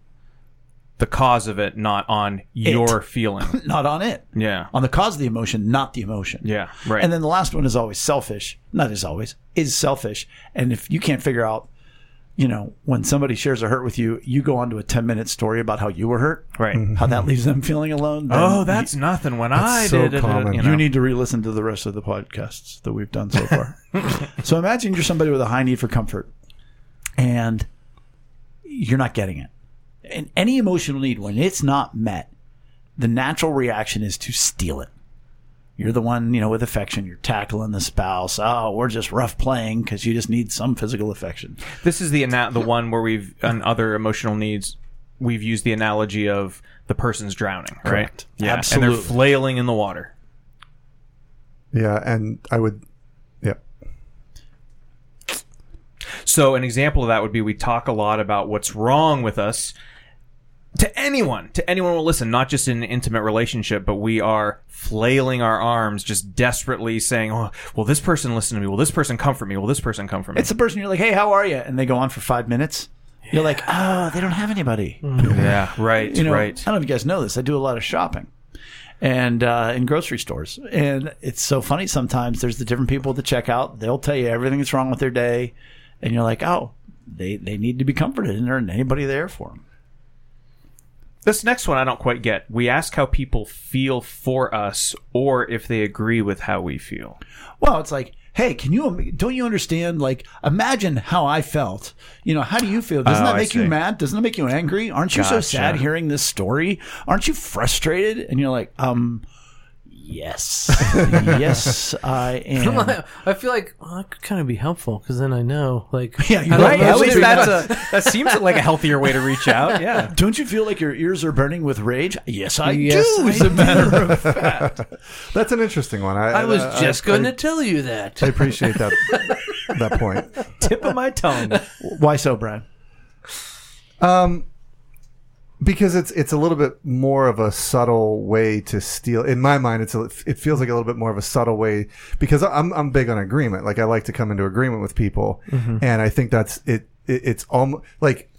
[0.97, 3.45] the cause of it, not on your feeling.
[3.67, 4.25] Not on it.
[4.35, 4.69] Yeah.
[4.73, 6.41] On the cause of the emotion, not the emotion.
[6.43, 6.71] Yeah.
[6.87, 7.03] Right.
[7.03, 8.57] And then the last one is always selfish.
[8.73, 10.27] Not as always, is selfish.
[10.55, 11.69] And if you can't figure out,
[12.37, 15.07] you know, when somebody shares a hurt with you, you go on to a 10
[15.07, 16.75] minute story about how you were hurt, right.
[16.75, 16.93] Mm-hmm.
[16.93, 18.29] how that leaves them feeling alone.
[18.31, 19.39] Oh, that's nothing.
[19.39, 20.53] When I so did it, common.
[20.53, 23.31] you, You, need to re listen to the rest of the podcasts that we've done
[23.31, 23.75] so far.
[24.43, 26.29] so imagine you're somebody with a high need for comfort
[27.17, 27.65] and
[28.63, 29.49] you're not getting it.
[30.03, 32.31] And any emotional need, when it's not met,
[32.95, 34.89] the natural reaction is to steal it.
[35.77, 37.05] You're the one, you know, with affection.
[37.05, 38.39] You're tackling the spouse.
[38.39, 41.55] Oh, we're just rough playing because you just need some physical affection.
[41.83, 44.75] This is the ana- the one where we've on other emotional needs.
[45.19, 47.91] We've used the analogy of the person's drowning, right?
[47.91, 48.25] Correct.
[48.37, 50.15] Yeah, and they're flailing in the water.
[51.71, 52.83] Yeah, and I would.
[53.43, 53.53] Yeah,
[56.25, 59.37] So an example of that would be we talk a lot about what's wrong with
[59.37, 59.73] us
[60.79, 64.61] to anyone, to anyone will listen, not just in an intimate relationship, but we are
[64.67, 68.67] flailing our arms, just desperately saying, "Oh, will this person listen to me?
[68.67, 69.57] Will this person comfort me?
[69.57, 71.55] Will this person comfort me?" It's the person you're like, hey, how are you?
[71.55, 72.89] And they go on for five minutes.
[73.31, 74.99] You're like, oh, they don't have anybody.
[75.03, 76.57] yeah, right, you know, right.
[76.59, 77.37] I don't know if you guys know this.
[77.37, 78.27] I do a lot of shopping
[79.01, 81.87] and uh, in grocery stores, and it's so funny.
[81.87, 83.79] Sometimes there's the different people at the checkout.
[83.79, 85.53] They'll tell you everything that's wrong with their day,
[86.01, 86.71] and you're like, oh,
[87.07, 89.65] they they need to be comforted, and there isn't anybody there for them.
[91.27, 92.49] This next one I don't quite get.
[92.49, 97.19] We ask how people feel for us or if they agree with how we feel.
[97.59, 100.01] Well, it's like, hey, can you don't you understand?
[100.01, 101.93] Like, imagine how I felt.
[102.23, 103.03] You know, how do you feel?
[103.03, 103.97] Doesn't Oh, that make you mad?
[103.97, 104.89] Doesn't that make you angry?
[104.89, 106.79] Aren't you so sad hearing this story?
[107.09, 108.19] Aren't you frustrated?
[108.29, 109.23] And you're like, um,
[110.09, 113.03] yes, yes, I am.
[113.25, 116.15] I feel like well, that could kind of be helpful because then I know, like,
[116.29, 116.79] Yeah, you're right.
[116.79, 119.47] know, At At least least that's a that seems like a healthier way to reach
[119.47, 119.81] out.
[119.81, 120.11] Yeah.
[120.15, 122.17] Don't you feel like your ears are burning with rage?
[122.25, 123.25] Yes, I Yes, do.
[123.25, 124.81] I As a matter of fact,
[125.33, 126.17] that's an interesting one.
[126.17, 128.23] I, I was I- just I- going to tell you that.
[128.23, 128.93] I appreciate that
[129.79, 130.25] that point.
[130.61, 131.51] Tip of my tongue.
[131.99, 132.63] why so, Brad?
[133.99, 134.45] Um,
[135.61, 139.23] because it's it's a little bit more of a subtle way to steal.
[139.23, 141.57] In my mind, it's a, it feels like a little bit more of a subtle
[141.57, 141.87] way
[142.19, 143.65] because I'm I'm big on agreement.
[143.65, 145.79] Like I like to come into agreement with people, mm-hmm.
[145.81, 146.87] and I think that's it.
[147.07, 148.31] it it's almost like.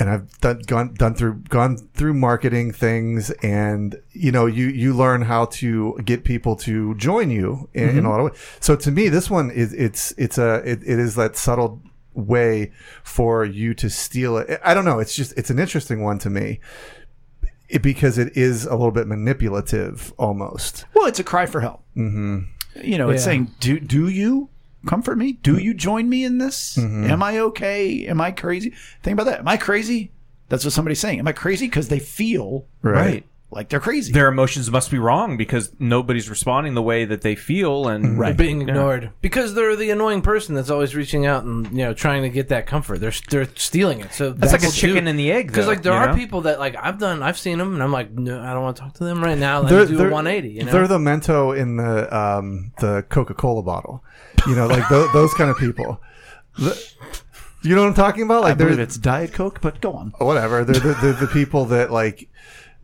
[0.00, 4.94] And I've done gone done through gone through marketing things, and you know you you
[4.94, 8.06] learn how to get people to join you in, in mm-hmm.
[8.06, 8.40] a lot of ways.
[8.60, 11.82] So to me, this one is it's it's a it, it is that subtle
[12.18, 14.60] way for you to steal it.
[14.64, 14.98] I don't know.
[14.98, 16.60] It's just it's an interesting one to me
[17.68, 20.84] it, because it is a little bit manipulative almost.
[20.94, 21.82] Well, it's a cry for help.
[21.96, 22.38] Mm-hmm.
[22.82, 23.24] You know, it's Yeah.
[23.26, 24.48] saying, "Do do you
[24.86, 25.32] comfort me?
[25.32, 26.78] Do you join me in this?
[26.78, 28.06] Am I okay?
[28.06, 28.74] Am I crazy?
[29.02, 29.40] Think about that.
[29.40, 30.12] Am I crazy?
[30.48, 31.18] That's what somebody's saying.
[31.18, 31.66] Am I crazy?
[31.66, 33.26] Because they feel Right.
[33.50, 34.12] Like they're crazy.
[34.12, 38.34] their emotions must be wrong because nobody's responding the way that they feel and They're
[38.34, 42.22] being ignored because they're the annoying person that's always reaching out and you know trying
[42.24, 42.98] to get that comfort.
[43.00, 44.12] They're they're stealing it.
[44.12, 46.14] So That's like a chicken and the egg, Because like there are know?
[46.14, 48.76] people that like I've done, I've seen them, and I'm like, no, I don't want
[48.76, 49.60] to talk to them right now.
[49.60, 50.54] Let They're, me do they're- a 180.
[50.54, 54.04] You know, they're the Mento in the um, the Coca Cola bottle.
[54.46, 56.00] You know, like tho- those kind of people.
[56.58, 56.78] The-
[57.62, 58.44] you know what I'm talking about?
[58.44, 60.10] I Like believe they're it's Diet Coke, but go on.
[60.18, 60.64] whatever.
[60.64, 62.28] They're the, they're the people that like.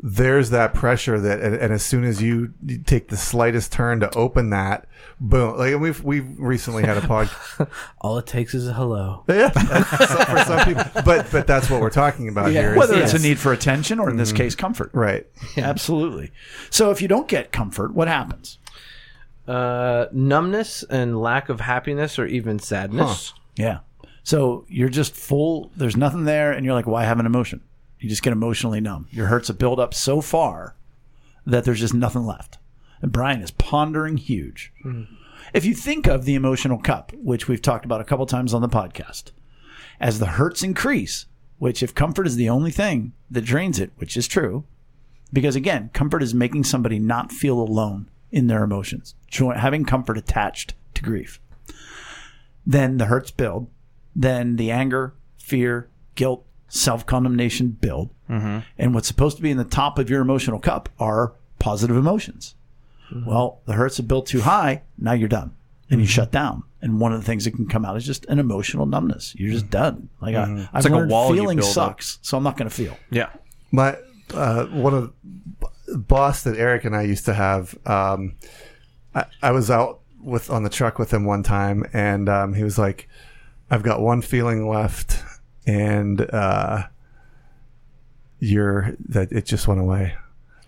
[0.06, 2.52] There's that pressure that, and, and as soon as you
[2.84, 4.86] take the slightest turn to open that,
[5.18, 5.56] boom!
[5.56, 7.30] Like we've we've recently had a pod.
[8.02, 9.24] all it takes is a hello.
[9.28, 12.60] yeah, that's some- for some people, but but that's what we're talking about Yeah.
[12.60, 12.72] here.
[12.72, 14.90] is- Whether it's a need for attention or in this case comfort.
[14.92, 15.26] right.
[15.56, 16.32] Absolutely.
[16.68, 18.58] So if you don't get comfort, what happens?
[19.48, 23.32] Uh, numbness and lack of happiness or even sadness.
[23.56, 23.78] Yeah.
[24.22, 25.70] So you're just full.
[25.76, 27.62] There's nothing there, and you're like, why have an emotion?
[28.04, 29.08] You just get emotionally numb.
[29.12, 30.76] Your hurts have built up so far
[31.46, 32.58] that there's just nothing left.
[33.00, 34.74] And Brian is pondering huge.
[34.82, 35.04] Hmm.
[35.54, 38.60] If you think of the emotional cup, which we've talked about a couple times on
[38.60, 39.30] the podcast,
[40.00, 41.24] as the hurts increase,
[41.56, 44.64] which if comfort is the only thing that drains it, which is true,
[45.32, 50.74] because again, comfort is making somebody not feel alone in their emotions, having comfort attached
[50.92, 51.40] to grief.
[52.66, 53.70] Then the hurts build,
[54.14, 56.44] then the anger, fear, guilt,
[56.74, 58.10] self condemnation build.
[58.28, 58.60] Mm-hmm.
[58.78, 62.54] And what's supposed to be in the top of your emotional cup are positive emotions.
[63.26, 64.82] Well, the hurts have built too high.
[64.98, 65.54] Now you're done
[65.88, 66.64] and you shut down.
[66.82, 69.34] And one of the things that can come out is just an emotional numbness.
[69.36, 70.08] You're just done.
[70.20, 71.74] Like I, I've like a learned wall you feeling build up.
[71.74, 72.96] sucks, so I'm not going to feel.
[73.10, 73.30] yeah
[73.74, 73.96] my
[74.32, 75.12] uh, one of
[75.86, 77.76] the boss that Eric and I used to have.
[77.86, 78.36] Um,
[79.14, 82.62] I, I was out with on the truck with him one time, and um, he
[82.62, 83.08] was like,
[83.70, 85.22] "I've got one feeling left,
[85.66, 86.84] and uh,
[88.38, 90.14] you're that it just went away."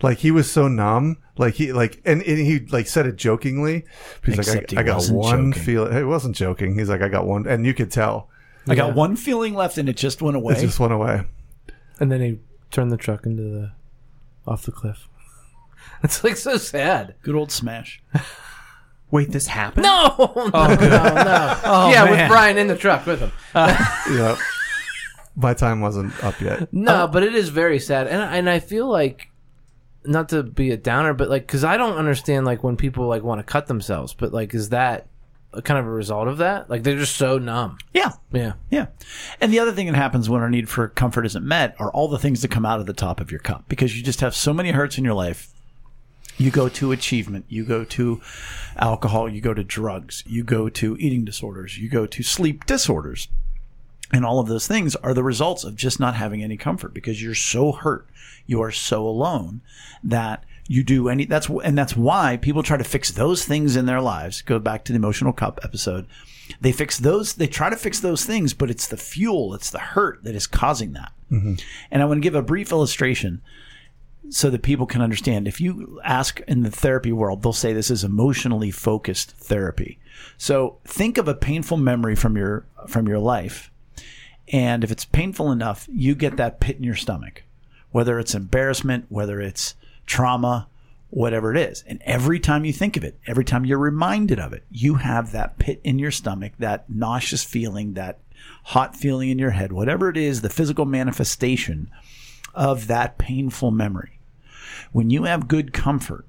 [0.03, 3.85] Like he was so numb, like he like, and, and he like said it jokingly.
[4.23, 5.63] He's Except like, I, I got one joking.
[5.63, 5.87] feel.
[5.87, 6.77] It wasn't joking.
[6.77, 8.29] He's like, I got one, and you could tell
[8.69, 10.53] I got one feeling left and it just went away.
[10.55, 11.23] it just went away.
[11.99, 12.39] And then he
[12.71, 13.71] turned the truck into the
[14.45, 15.07] off the cliff.
[16.03, 17.15] It's like so sad.
[17.23, 18.03] Good old smash.
[19.11, 20.77] wait this happened No, no, no, no.
[21.91, 22.29] yeah, with.
[22.29, 23.31] Brian in the truck with him.
[23.55, 24.37] Yeah,
[25.37, 26.73] my time wasn't up yet.
[26.73, 29.29] No, um, but it is very sad, and and I feel like
[30.03, 33.23] not to be a downer, but like because I don't understand like when people like
[33.23, 35.07] want to cut themselves, but like is that
[35.53, 36.69] a kind of a result of that?
[36.69, 37.77] Like they're just so numb.
[37.93, 38.11] Yeah.
[38.31, 38.87] Yeah, Yeah.
[39.39, 42.07] And the other thing that happens when our need for comfort isn't met are all
[42.07, 44.35] the things that come out of the top of your cup because you just have
[44.35, 45.53] so many hurts in your life.
[46.37, 48.21] You go to achievement, you go to
[48.75, 53.27] alcohol, you go to drugs, you go to eating disorders, you go to sleep disorders.
[54.11, 57.21] And all of those things are the results of just not having any comfort because
[57.21, 58.07] you're so hurt.
[58.45, 59.61] You are so alone
[60.03, 63.85] that you do any that's and that's why people try to fix those things in
[63.85, 64.41] their lives.
[64.41, 66.05] Go back to the emotional cup episode.
[66.61, 69.79] They fix those they try to fix those things, but it's the fuel, it's the
[69.79, 71.11] hurt that is causing that.
[71.31, 71.55] Mm-hmm.
[71.91, 73.41] And I want to give a brief illustration
[74.29, 75.47] so that people can understand.
[75.47, 79.99] If you ask in the therapy world, they'll say this is emotionally focused therapy.
[80.37, 83.71] So think of a painful memory from your from your life,
[84.51, 87.43] and if it's painful enough, you get that pit in your stomach,
[87.91, 89.75] whether it's embarrassment, whether it's
[90.05, 90.67] trauma,
[91.09, 91.83] whatever it is.
[91.87, 95.31] And every time you think of it, every time you're reminded of it, you have
[95.31, 98.19] that pit in your stomach, that nauseous feeling, that
[98.63, 101.89] hot feeling in your head, whatever it is, the physical manifestation
[102.53, 104.19] of that painful memory.
[104.91, 106.25] When you have good comfort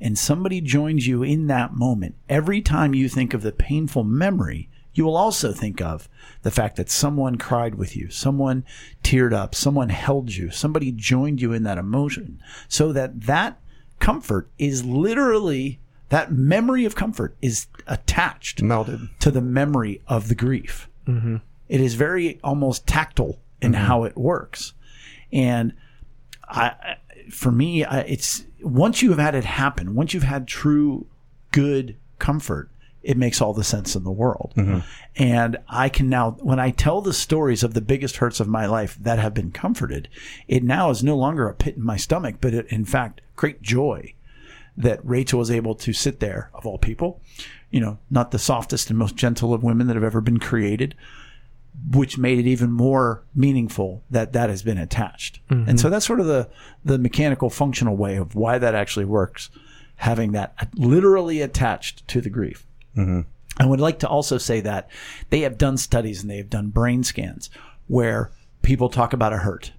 [0.00, 4.68] and somebody joins you in that moment, every time you think of the painful memory,
[4.94, 6.08] you will also think of
[6.42, 8.64] the fact that someone cried with you, someone
[9.02, 13.58] teared up, someone held you, somebody joined you in that emotion, so that that
[13.98, 15.78] comfort is literally
[16.08, 19.08] that memory of comfort is attached Melded.
[19.20, 20.88] to the memory of the grief.
[21.06, 21.36] Mm-hmm.
[21.68, 23.84] It is very almost tactile in mm-hmm.
[23.84, 24.74] how it works,
[25.32, 25.72] and
[26.48, 26.96] I, I-
[27.30, 31.06] for me, I, it's once you have had it happen, once you've had true
[31.52, 32.68] good comfort,
[33.02, 34.52] it makes all the sense in the world.
[34.56, 34.80] Mm-hmm.
[35.16, 38.66] And I can now, when I tell the stories of the biggest hurts of my
[38.66, 40.08] life that have been comforted,
[40.48, 43.62] it now is no longer a pit in my stomach, but it, in fact, great
[43.62, 44.14] joy
[44.76, 47.20] that Rachel was able to sit there, of all people,
[47.70, 50.94] you know, not the softest and most gentle of women that have ever been created,
[51.90, 55.40] which made it even more meaningful that that has been attached.
[55.48, 55.70] Mm-hmm.
[55.70, 56.48] And so that's sort of the
[56.84, 59.50] the mechanical functional way of why that actually works,
[59.96, 62.66] having that literally attached to the grief.
[62.96, 63.20] Mm-hmm.
[63.58, 64.90] I would like to also say that
[65.30, 67.50] they have done studies and they have done brain scans
[67.86, 68.32] where
[68.62, 69.72] people talk about a hurt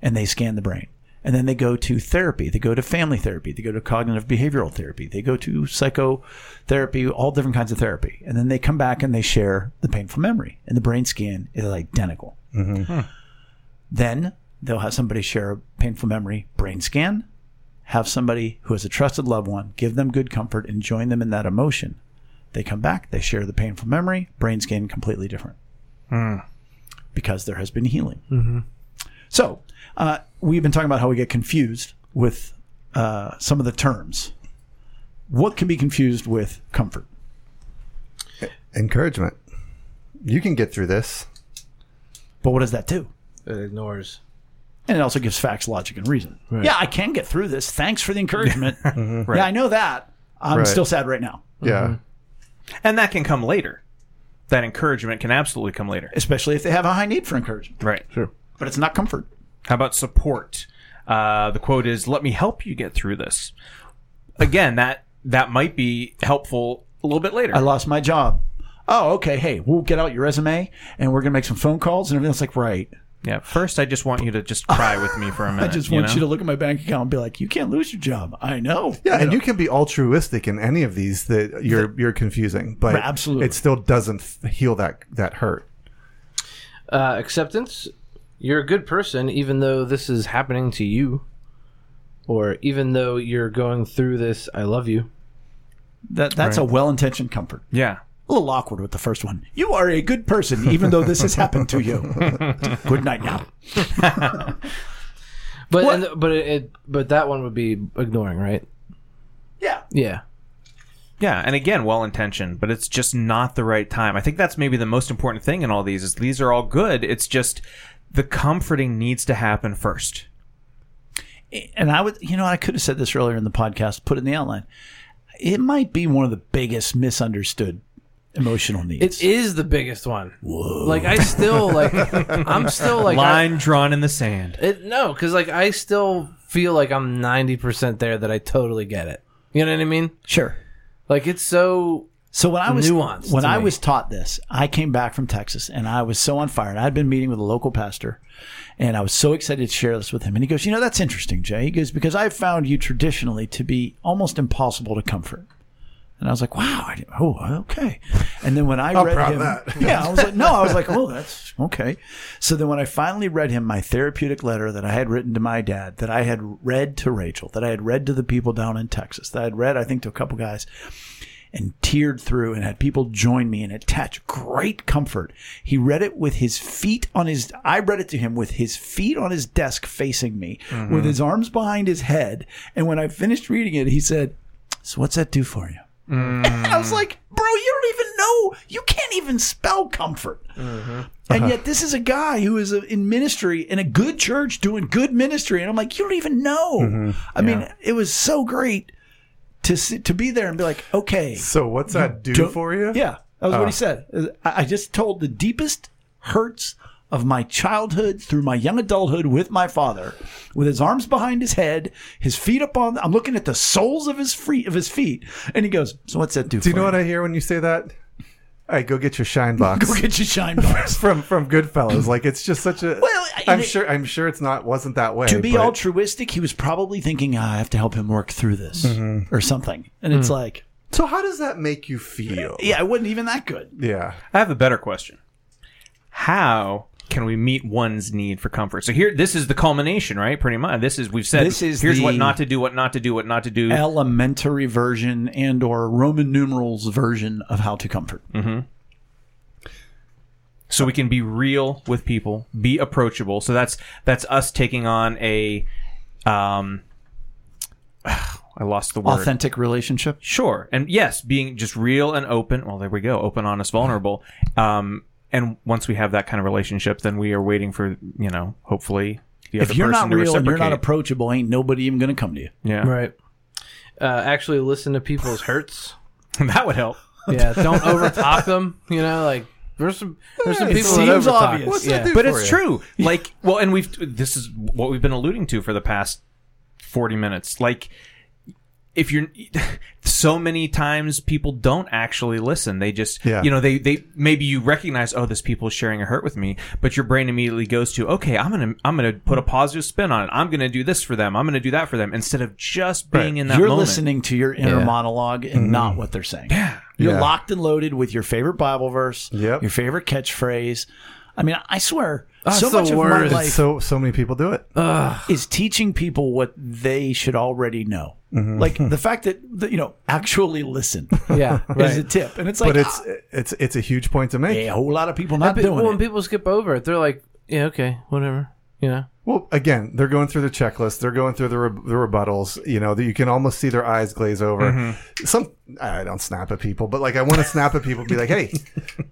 [0.00, 0.88] and they scan the brain
[1.24, 2.48] and then they go to therapy.
[2.48, 3.52] They go to family therapy.
[3.52, 5.08] They go to cognitive behavioral therapy.
[5.08, 8.22] They go to psychotherapy, all different kinds of therapy.
[8.24, 10.58] And then they come back and they share the painful memory.
[10.66, 12.36] And the brain scan is identical.
[12.54, 12.84] Mm-hmm.
[12.84, 13.00] Hmm.
[13.90, 17.24] Then they'll have somebody share a painful memory brain scan,
[17.84, 21.22] have somebody who has a trusted loved one give them good comfort and join them
[21.22, 22.00] in that emotion.
[22.54, 25.56] They come back, they share the painful memory, brain scan completely different
[27.14, 28.64] because there has been healing.
[29.28, 29.60] So,
[29.96, 32.54] uh, we've been talking about how we get confused with
[32.94, 34.32] uh, some of the terms.
[35.28, 37.04] What can be confused with comfort?
[38.74, 39.34] Encouragement.
[40.24, 41.26] You can get through this.
[42.42, 43.08] But what does that do?
[43.46, 44.20] It ignores.
[44.86, 46.38] And it also gives facts, logic, and reason.
[46.50, 47.70] Yeah, I can get through this.
[47.70, 48.78] Thanks for the encouragement.
[48.84, 50.10] Yeah, I know that.
[50.40, 50.66] I'm Right.
[50.66, 51.96] still sad right now, Yeah.
[52.84, 53.82] And that can come later.
[54.48, 56.10] That encouragement can absolutely come later.
[56.14, 57.82] especially if they have a high need for encouragement.
[57.82, 58.04] Right.
[58.12, 58.30] Sure.
[58.58, 59.26] But it's not comfort.
[59.66, 60.66] How about support?
[61.06, 63.52] Uh, the quote is, "Let me help you get through this."
[64.38, 67.54] Again, that that might be helpful a little bit later.
[67.54, 68.42] I lost my job.
[68.86, 69.36] Oh, okay.
[69.36, 72.40] Hey, we'll get out your resume and we're gonna make some phone calls and everything's
[72.40, 72.88] like right.
[73.28, 73.40] Yeah.
[73.40, 75.70] First, I just want you to just cry with me for a minute.
[75.70, 76.14] I just want know?
[76.14, 78.36] you to look at my bank account and be like, you can't lose your job.
[78.40, 78.96] I know.
[79.04, 82.96] Yeah, and you can be altruistic in any of these that you're you're confusing, but
[82.96, 83.46] Absolutely.
[83.46, 85.68] it still doesn't heal that that hurt.
[86.90, 87.86] Uh, acceptance.
[88.38, 91.22] You're a good person, even though this is happening to you,
[92.26, 94.48] or even though you're going through this.
[94.54, 95.10] I love you.
[96.10, 97.62] That that's a well intentioned comfort.
[97.70, 97.98] Yeah.
[98.28, 99.46] A little awkward with the first one.
[99.54, 102.00] You are a good person, even though this has happened to you.
[102.86, 103.46] good night now.
[105.70, 108.66] But What- and, but it, it but that one would be ignoring, right?
[109.60, 109.82] Yeah.
[109.90, 110.20] Yeah.
[111.20, 114.16] Yeah, and again, well intentioned, but it's just not the right time.
[114.16, 116.62] I think that's maybe the most important thing in all these is these are all
[116.62, 117.02] good.
[117.04, 117.60] It's just
[118.10, 120.26] the comforting needs to happen first.
[121.76, 124.16] And I would, you know, I could have said this earlier in the podcast, put
[124.16, 124.64] it in the outline.
[125.40, 127.80] It might be one of the biggest misunderstood
[128.38, 129.20] emotional needs.
[129.22, 130.32] It is the biggest one.
[130.42, 131.92] Like I still like
[132.48, 134.56] I'm still like I- Line drawn in the sand.
[134.60, 138.84] it no, because like I still feel like I'm ninety percent there that I totally
[138.86, 139.22] get it.
[139.52, 140.10] You know what I mean?
[140.26, 140.56] Sure.
[141.08, 143.64] Like it's so So when I was Nuanced when I me.
[143.64, 146.70] was taught this, I came back from Texas and I was so on fire.
[146.70, 148.20] And I'd been meeting with a local pastor,
[148.78, 150.36] and I was so excited to share this with him.
[150.36, 153.46] And he goes, "You know, that's interesting, Jay." He goes, "Because I've found you traditionally
[153.48, 155.46] to be almost impossible to comfort."
[156.20, 158.00] And I was like, "Wow, I didn't- oh, okay."
[158.42, 159.40] And then when I read proud him,
[159.80, 161.96] yeah, I was like, "No," I was like, "Oh, that's okay."
[162.40, 165.40] So then when I finally read him my therapeutic letter that I had written to
[165.40, 168.52] my dad, that I had read to Rachel, that I had read to the people
[168.52, 170.66] down in Texas, that I had read, I think, to a couple guys
[171.50, 175.32] and teared through and had people join me and attach great comfort.
[175.64, 178.76] He read it with his feet on his, I read it to him with his
[178.76, 180.58] feet on his desk facing me,
[180.90, 182.44] with his arms behind his head.
[182.76, 184.34] And when I finished reading it, he said,
[184.82, 185.78] So what's that do for you?
[186.10, 186.94] And I was mm.
[186.94, 188.54] like, Bro, you don't even know.
[188.68, 190.42] You can't even spell comfort.
[190.56, 191.02] Mm-hmm.
[191.30, 194.60] And yet, this is a guy who is uh, in ministry in a good church
[194.60, 195.60] doing good ministry.
[195.60, 196.80] And I'm like, You don't even know.
[196.80, 197.10] Mm-hmm.
[197.34, 198.92] I mean, it was so great
[199.62, 202.92] to see, to be there and be like, okay, So what's that do for you?
[202.94, 203.70] Yeah, that was what he uh.
[203.70, 204.06] said.
[204.44, 205.90] I I just told the deepest
[206.20, 206.74] hurts
[207.10, 210.14] of my childhood through my young adulthood with my father,
[210.54, 211.90] with his arms behind his head,
[212.20, 212.98] his feet up on.
[212.98, 216.18] I'm looking at the soles of his feet of his feet, and he goes, "So
[216.18, 217.92] what's that do?" Do you for know what I hear when you say that?
[218.70, 220.94] All right, go get your shine box Go get your shine box.
[220.98, 222.06] from from Goodfellas.
[222.06, 222.98] Like it's just such a.
[223.00, 223.88] Well, I'm it- sure.
[223.88, 224.66] I'm sure it's not.
[224.66, 225.28] Wasn't that way.
[225.28, 228.30] to be but- altruistic, he was probably thinking, "Ah, "I have to help him work
[228.30, 228.84] through this
[229.30, 232.56] or something," and it's like, So how does that make you feel?
[232.60, 234.12] "Yeah, it wasn't even that good." Yeah.
[234.34, 235.16] I have a better question.
[236.10, 238.84] How can we meet one's need for comfort?
[238.84, 240.38] So here, this is the culmination, right?
[240.38, 240.80] Pretty much.
[240.80, 241.46] This is we've said.
[241.46, 243.70] This is here's what not to do, what not to do, what not to do.
[243.70, 248.22] Elementary version and or Roman numerals version of how to comfort.
[250.68, 253.40] so we can be real with people, be approachable.
[253.40, 255.66] So that's that's us taking on a,
[256.26, 256.82] um,
[258.04, 259.20] I lost the word.
[259.20, 260.18] Authentic relationship.
[260.20, 262.66] Sure, and yes, being just real and open.
[262.66, 263.20] Well, there we go.
[263.20, 264.22] Open, honest, vulnerable.
[264.56, 268.30] Um, and once we have that kind of relationship, then we are waiting for you
[268.30, 269.20] know, hopefully,
[269.50, 270.72] the If other you're person not to real and you're not reciprocate.
[270.84, 272.50] approachable, ain't nobody even going to come to you.
[272.64, 273.12] yeah, right.
[274.00, 275.94] Uh, actually, listen to people's hurts.
[276.40, 276.96] that would help.
[277.28, 278.80] Yeah, don't overtalk them.
[278.88, 279.44] You know, like
[279.76, 281.32] there's some there's some It people that seems overtalk.
[281.42, 281.68] obvious.
[281.68, 282.04] What's that yeah.
[282.04, 282.56] do but for it's you?
[282.58, 282.82] true.
[283.04, 286.22] Like, well, and we've this is what we've been alluding to for the past
[286.82, 287.60] forty minutes.
[287.60, 287.88] Like,
[288.98, 289.28] if you're
[290.02, 293.42] so many times people don't actually listen they just Yeah.
[293.42, 296.36] you know they they maybe you recognize oh this people is sharing a hurt with
[296.36, 299.84] me but your brain immediately goes to okay i'm gonna i'm gonna put a positive
[299.84, 302.12] spin on it i'm gonna do this for them i'm gonna do that for them
[302.12, 304.84] instead of just being in that You're moment listening to your inner Yeah.
[304.84, 305.98] monologue and not mm-hmm.
[305.98, 306.48] what they're saying.
[306.50, 306.80] Yeah.
[306.96, 307.20] You're Yeah.
[307.20, 309.62] locked and loaded with your favorite Bible verse, Yep.
[309.62, 310.86] your favorite catchphrase.
[311.36, 314.34] I mean, I swear, That's so the much of my life so so many people
[314.34, 314.66] do it.
[315.28, 318.16] is teaching people what they should already know.
[318.32, 318.58] Mm-hmm.
[318.58, 322.36] Like the fact that, that, you know, actually listen Yeah, is a tip.
[322.38, 323.00] And it's like, but it's
[323.32, 324.66] it's it's a huge point to make.
[324.68, 325.98] a whole lot of people not Pe- doing when it.
[325.98, 328.50] people skip over it, they're like, "Yeah, okay, whatever."
[328.80, 331.00] You know, Well, again, they're going through the checklist.
[331.00, 332.64] They're going through the, re- the rebuttals.
[332.64, 334.70] You know, that you can almost see their eyes glaze over.
[334.70, 335.24] Mm-hmm.
[335.24, 335.50] Some
[335.80, 338.16] I don't snap at people, but like I want to snap at people, and be
[338.16, 338.52] like, "Hey,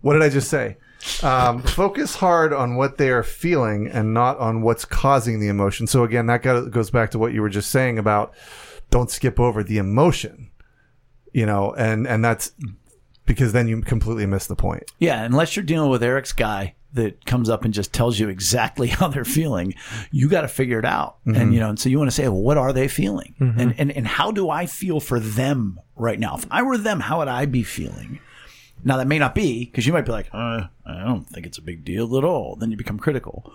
[0.03, 0.77] what did I just say?"
[1.23, 5.87] Um, focus hard on what they are feeling and not on what's causing the emotion.
[5.87, 8.35] So again, that go- goes back to what you were just saying about
[8.91, 10.51] don't skip over the emotion.
[11.33, 12.53] You know, and and that's
[13.27, 14.85] because then you completely miss the point.
[14.99, 18.89] Yeah, unless you're dealing with Eric's guy that comes up and just tells you exactly
[18.89, 19.75] how they're feeling,
[20.11, 21.19] you got to figure it out.
[21.27, 23.35] And you know, and so you want to say, well, what are they feeling?
[23.39, 26.37] And, and and how do I feel for them right now?
[26.37, 28.21] If I were them, how would I be feeling?
[28.85, 31.59] Now that may not be because you might be like, uh, I don't think it's
[31.59, 32.57] a big deal at all.
[32.57, 33.53] Then you become critical.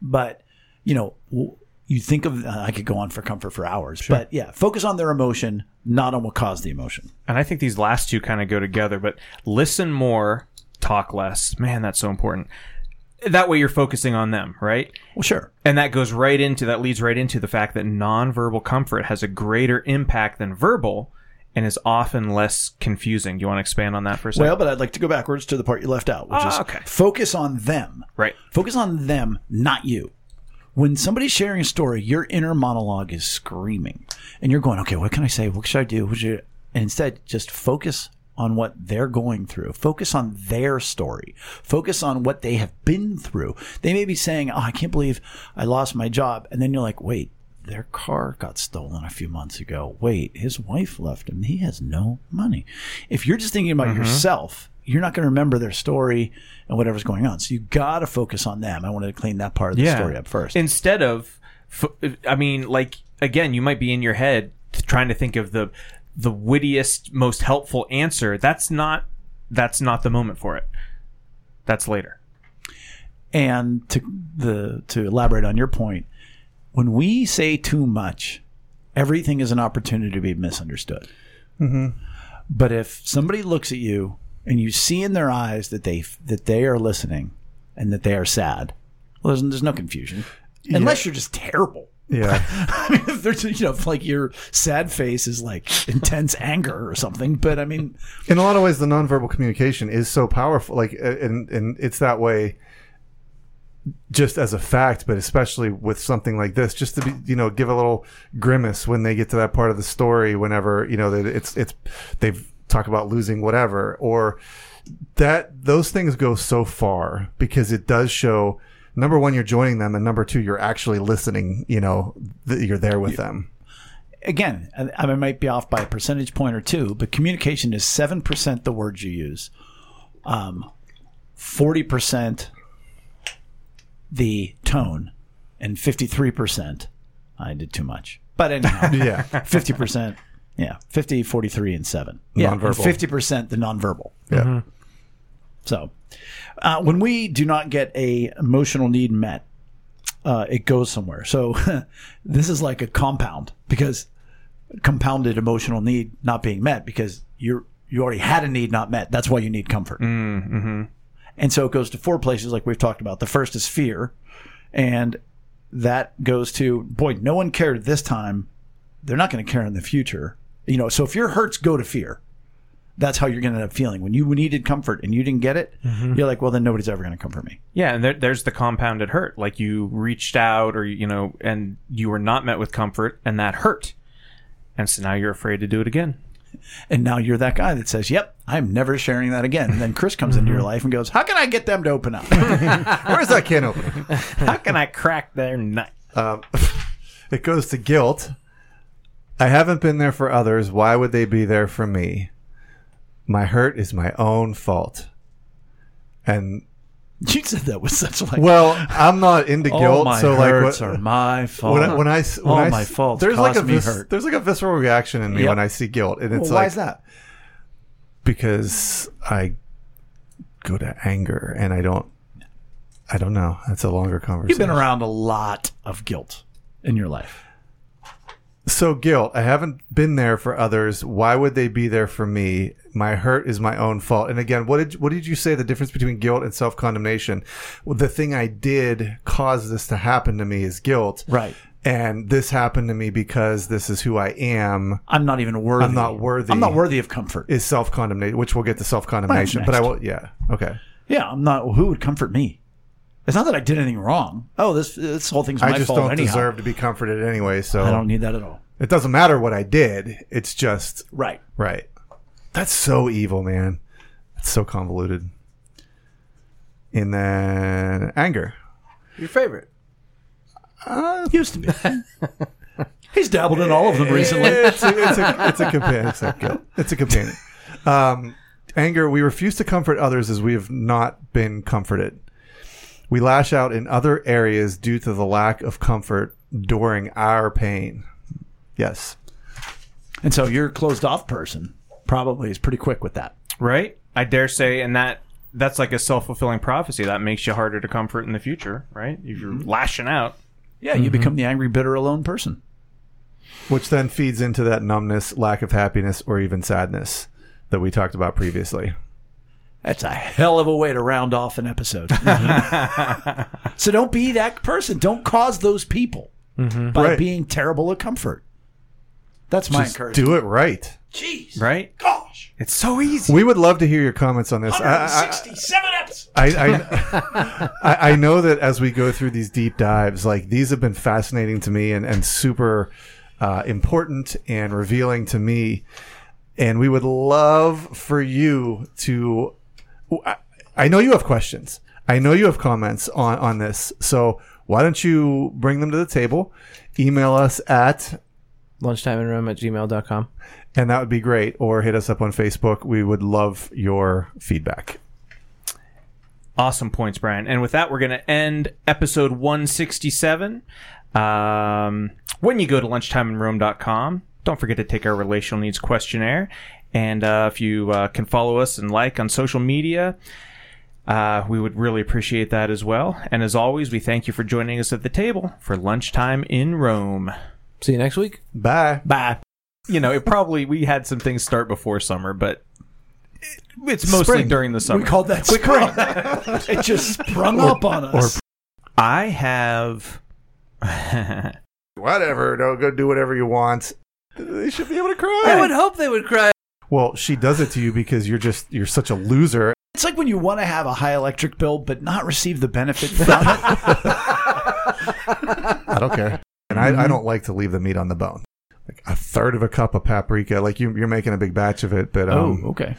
[0.00, 0.42] But
[0.84, 1.14] you know,
[1.92, 4.84] you think of uh, I could go on for comfort for hours, but yeah, focus
[4.84, 7.10] on their emotion, not on what caused the emotion.
[7.28, 10.46] and i think these last two kind of go together but listen more
[10.80, 12.46] talk less man that's so important
[13.26, 15.52] that way you're focusing on them right Well, sure.
[15.64, 19.22] And that goes right into that leads right into the fact that nonverbal comfort has
[19.22, 21.12] a greater impact than verbal
[21.54, 23.36] and is often less confusing.
[23.38, 24.46] Do you want to expand on that for a second?
[24.46, 26.48] Well, but I'd like to go backwards to the part you left out, which Ah,
[26.54, 26.78] is okay.
[26.86, 28.04] focus on them.
[28.16, 28.34] right.
[28.50, 30.10] Focus on them, not you.
[30.74, 34.06] When somebody's sharing a story, your inner monologue is screaming,
[34.40, 35.50] and you're going, "Okay, what can I say?
[35.50, 36.42] What should I do?" What should I-"
[36.74, 38.08] And instead, just focus
[38.38, 39.74] on what they're going through.
[39.74, 41.34] Focus on their story.
[41.62, 43.54] Focus on what they have been through.
[43.82, 45.20] They may be saying, "Oh, I can't believe
[45.54, 47.30] I lost my job," and then you're like, "Wait."
[47.64, 49.96] Their car got stolen a few months ago.
[50.00, 51.44] Wait, his wife left him.
[51.44, 52.66] He has no money.
[53.08, 53.98] If you're just thinking about mm-hmm.
[53.98, 56.32] yourself, you're not going to remember their story
[56.68, 57.38] and whatever's going on.
[57.38, 58.84] So you got to focus on them.
[58.84, 60.56] I wanted to clean that part of the story up first.
[60.56, 61.38] Instead of,
[62.26, 64.52] I mean, like again, you might be in your head
[64.86, 65.70] trying to think of the
[66.14, 68.36] the wittiest, most helpful answer.
[68.36, 69.04] That's not
[69.50, 70.68] that's not the moment for it.
[71.64, 72.18] That's later.
[73.32, 74.00] And to
[74.36, 76.06] the to elaborate on your point,
[76.72, 78.42] when we say too much,
[78.94, 81.08] everything is an opportunity to be misunderstood.
[81.60, 81.98] Mm-hmm.
[82.50, 84.16] But if somebody looks at you
[84.46, 87.32] and you see in their eyes that they that they are listening
[87.76, 88.74] and that they are sad,
[89.22, 90.24] well, there's, there's no confusion,
[90.70, 91.88] unless you're just terrible.
[92.08, 92.44] Yeah.
[92.50, 96.88] I mean, if there's you know, if like your sad face is like intense anger
[96.88, 97.36] or something.
[97.36, 100.92] But I mean, in a lot of ways the nonverbal communication is so powerful like
[100.92, 102.58] and and it's that way
[104.12, 107.50] just as a fact but especially with something like this just to be you know
[107.50, 108.06] give a little
[108.38, 111.56] grimace when they get to that part of the story whenever you know that it's
[111.56, 111.74] it's
[112.20, 114.38] they've talked about losing whatever or
[115.16, 118.60] that those things go so far because it does show
[118.96, 122.14] number one you're joining them and number two you're actually listening you know
[122.46, 123.48] that you're there with them
[124.24, 127.84] again, I, I might be off by a percentage point or two, but communication is
[127.84, 129.50] seven percent the words you use,
[130.24, 130.70] um,
[131.34, 132.50] forty percent
[134.10, 135.12] the tone,
[135.60, 136.88] and fifty three percent.
[137.38, 140.16] I did too much, but anyhow, yeah fifty percent.
[140.56, 142.20] Yeah, 50, 43, and seven.
[142.34, 142.84] Yeah, Nonverbal.
[142.84, 144.10] fifty percent the nonverbal.
[144.30, 144.60] yeah
[145.64, 145.90] So,
[146.60, 149.46] uh, when we do not get a emotional need met,
[150.24, 151.24] uh, it goes somewhere.
[151.24, 151.54] So,
[152.24, 154.06] this is like a compound because
[154.82, 159.10] compounded emotional need not being met because you're you already had a need not met.
[159.10, 160.00] That's why you need comfort.
[160.00, 160.84] Mm-hmm.
[161.36, 163.20] And so it goes to four places, like we've talked about.
[163.20, 164.12] The first is fear,
[164.72, 165.16] and
[165.72, 168.48] that goes to boy, no one cared this time.
[169.02, 170.36] They're not going to care in the future.
[170.66, 172.20] You know, so if your hurts go to fear,
[172.98, 174.00] that's how you're going to end up feeling.
[174.02, 177.02] When you needed comfort and you didn't get it, you're like, well, then nobody's ever
[177.02, 177.60] going to comfort me.
[177.72, 179.38] Yeah, and there, there's the compounded hurt.
[179.38, 183.40] Like you reached out, or you know, and you were not met with comfort, and
[183.40, 183.94] that hurt.
[184.76, 186.16] And so now you're afraid to do it again.
[186.90, 189.70] And now you're that guy that says, yep, I'm never sharing that again.
[189.70, 191.90] And then Chris comes into your life and goes, how can I get them to
[191.90, 192.24] open up?
[192.30, 193.90] where's that can opener
[194.38, 195.90] How can I crack their nut?
[196.14, 196.42] Um,
[197.30, 198.30] it goes to guilt.
[199.40, 200.70] I haven't been there for others.
[200.70, 202.30] Why would they be there for me?
[203.26, 205.08] My hurt is my own fault.
[206.26, 206.62] And
[207.26, 208.40] You said that with such like.
[208.40, 211.74] Well, I'm not into guilt, all my so like hurts what- are my fault.
[211.74, 214.10] when I, when I when all I my faults there's like a me vis- hurt.
[214.10, 215.48] there's like a visceral reaction in me Yep.
[215.48, 217.02] when I see guilt, and it's Well, why like is that?
[218.24, 219.54] because I
[220.64, 222.06] go to anger and I don't.
[223.12, 223.58] I don't know.
[223.68, 224.48] That's a longer conversation.
[224.50, 226.44] You've been around a lot of guilt
[226.82, 227.44] in your life.
[228.66, 229.32] So guilt.
[229.34, 231.04] I haven't been there for others.
[231.04, 232.74] Why would they be there for me?
[232.94, 234.30] My hurt is my own fault.
[234.30, 237.42] And again, what did what did you say the difference between guilt and self condemnation?
[237.84, 241.24] Well, the thing I did cause this to happen to me is guilt.
[241.26, 241.56] Right.
[241.84, 245.00] And this happened to me because this is who I am.
[245.08, 245.84] I'm not even worthy.
[245.84, 246.52] I'm not worthy.
[246.52, 247.46] I'm not worthy of comfort.
[247.48, 249.64] Is self condemnation, which we'll get to self condemnation.
[249.66, 250.02] But I will.
[250.02, 250.28] Yeah.
[250.50, 250.76] Okay.
[251.08, 251.62] yeah, I'm not.
[251.74, 252.60] Who would comfort me?
[253.26, 254.48] It's not that I did anything wrong.
[254.58, 255.74] Oh, this this whole thing's my fault.
[255.74, 256.26] I just fault don't anyhow.
[256.32, 257.62] deserve to be comforted anyway.
[257.62, 258.60] So I don't need that at all.
[258.80, 260.24] it doesn't matter what I did.
[260.30, 261.40] It's just Right.
[261.56, 261.88] Right.
[262.52, 263.78] That's so evil, man.
[264.38, 265.30] It's so convoluted.
[266.92, 268.54] And then anger.
[269.18, 269.70] Your favorite?
[271.30, 271.68] Used to be.
[273.14, 274.48] He's dabbled in all of them recently.
[274.48, 276.06] It's a, it's a, it's a companion.
[276.08, 277.34] It's a, it's a companion.
[277.86, 278.34] Um,
[278.74, 279.08] anger.
[279.08, 282.18] We refuse to comfort others as we have not been comforted.
[283.12, 288.04] We lash out in other areas due to the lack of comfort during our pain.
[288.78, 289.18] Yes.
[290.22, 291.74] And so your closed off person
[292.06, 293.36] probably is pretty quick with that.
[293.58, 293.98] right?
[294.16, 295.20] I dare say, and that
[295.52, 297.04] that's like a self fulfilling prophecy.
[297.04, 299.18] That makes you harder to comfort in the future, right?
[299.22, 299.68] If you're mm-hmm.
[299.68, 300.38] lashing out,
[300.80, 301.12] Yeah, you mm-hmm.
[301.12, 302.62] become the angry, bitter, alone person.
[303.68, 307.28] Which then feeds into that numbness, lack of happiness, or even sadness
[307.68, 308.94] that we talked about previously.
[309.82, 312.10] That's a hell of a way to round off an episode.
[313.76, 314.98] so don't be that person.
[314.98, 317.18] Don't cause those people by Right.
[317.18, 318.44] being terrible at comfort.
[319.50, 320.26] That's my Just encouragement.
[320.28, 320.98] do it right.
[321.12, 321.60] Jeez.
[321.60, 321.96] right?
[321.98, 322.54] Gosh.
[322.58, 323.32] It's so easy.
[323.34, 324.72] We would love to hear your comments on this.
[324.74, 325.26] I, I,
[326.00, 326.30] episodes.
[326.34, 330.70] I, I, I, I know that as we go through these deep dives, like these
[330.70, 332.90] have been fascinating to me and, and super
[333.40, 335.84] uh, important and revealing to me.
[336.56, 339.56] And we would love for you to.
[340.26, 340.36] I-
[340.76, 341.80] I know you have questions.
[342.08, 343.92] I know you have comments on, on this.
[344.00, 346.52] So why don't you bring them to the table?
[346.98, 348.20] Email us at
[348.80, 350.28] Lunchtime in Rome at gmail.com.
[350.74, 351.54] and that would be great.
[351.58, 352.84] Or hit us up on Facebook.
[352.84, 354.98] We would love your feedback.
[356.56, 357.46] Awesome points, Brian.
[357.46, 360.62] And with that, we're going to end episode 167.
[361.14, 362.10] Um,
[362.40, 366.48] when you go to lunchtimeinrome.com, don't forget to take our relational needs questionnaire.
[366.94, 370.16] And uh, if you uh, can follow us and like on social media,
[371.06, 373.20] uh, we would really appreciate that as well.
[373.30, 376.74] And as always, we thank you for joining us at the table for lunchtime in
[376.76, 377.32] Rome.
[377.80, 378.42] See you next week.
[378.54, 379.00] Bye.
[379.04, 379.38] Bye.
[379.88, 382.62] You know, it probably we had some things start before summer, but
[383.40, 384.48] it- it's mostly Spring.
[384.48, 385.00] during the summer.
[385.00, 385.88] We called that spring.
[386.78, 388.38] it just sprung up on us.
[388.96, 390.20] I have.
[391.96, 392.56] whatever.
[392.56, 393.92] Don't go do whatever you want.
[394.36, 395.44] They should be able to cry.
[395.46, 396.52] I would hope they would cry.
[396.92, 399.72] Well, she does it to you because you're just you're such a loser.
[399.94, 402.68] It's like when you want to have a high electric bill but not receive the
[402.68, 403.34] benefit from it.
[405.88, 408.44] I don't care, and I, I don't like to leave the meat on the bone.
[408.86, 411.82] Like a third of a cup of paprika, like you, you're making a big batch
[411.82, 412.90] of it, but um, oh, okay.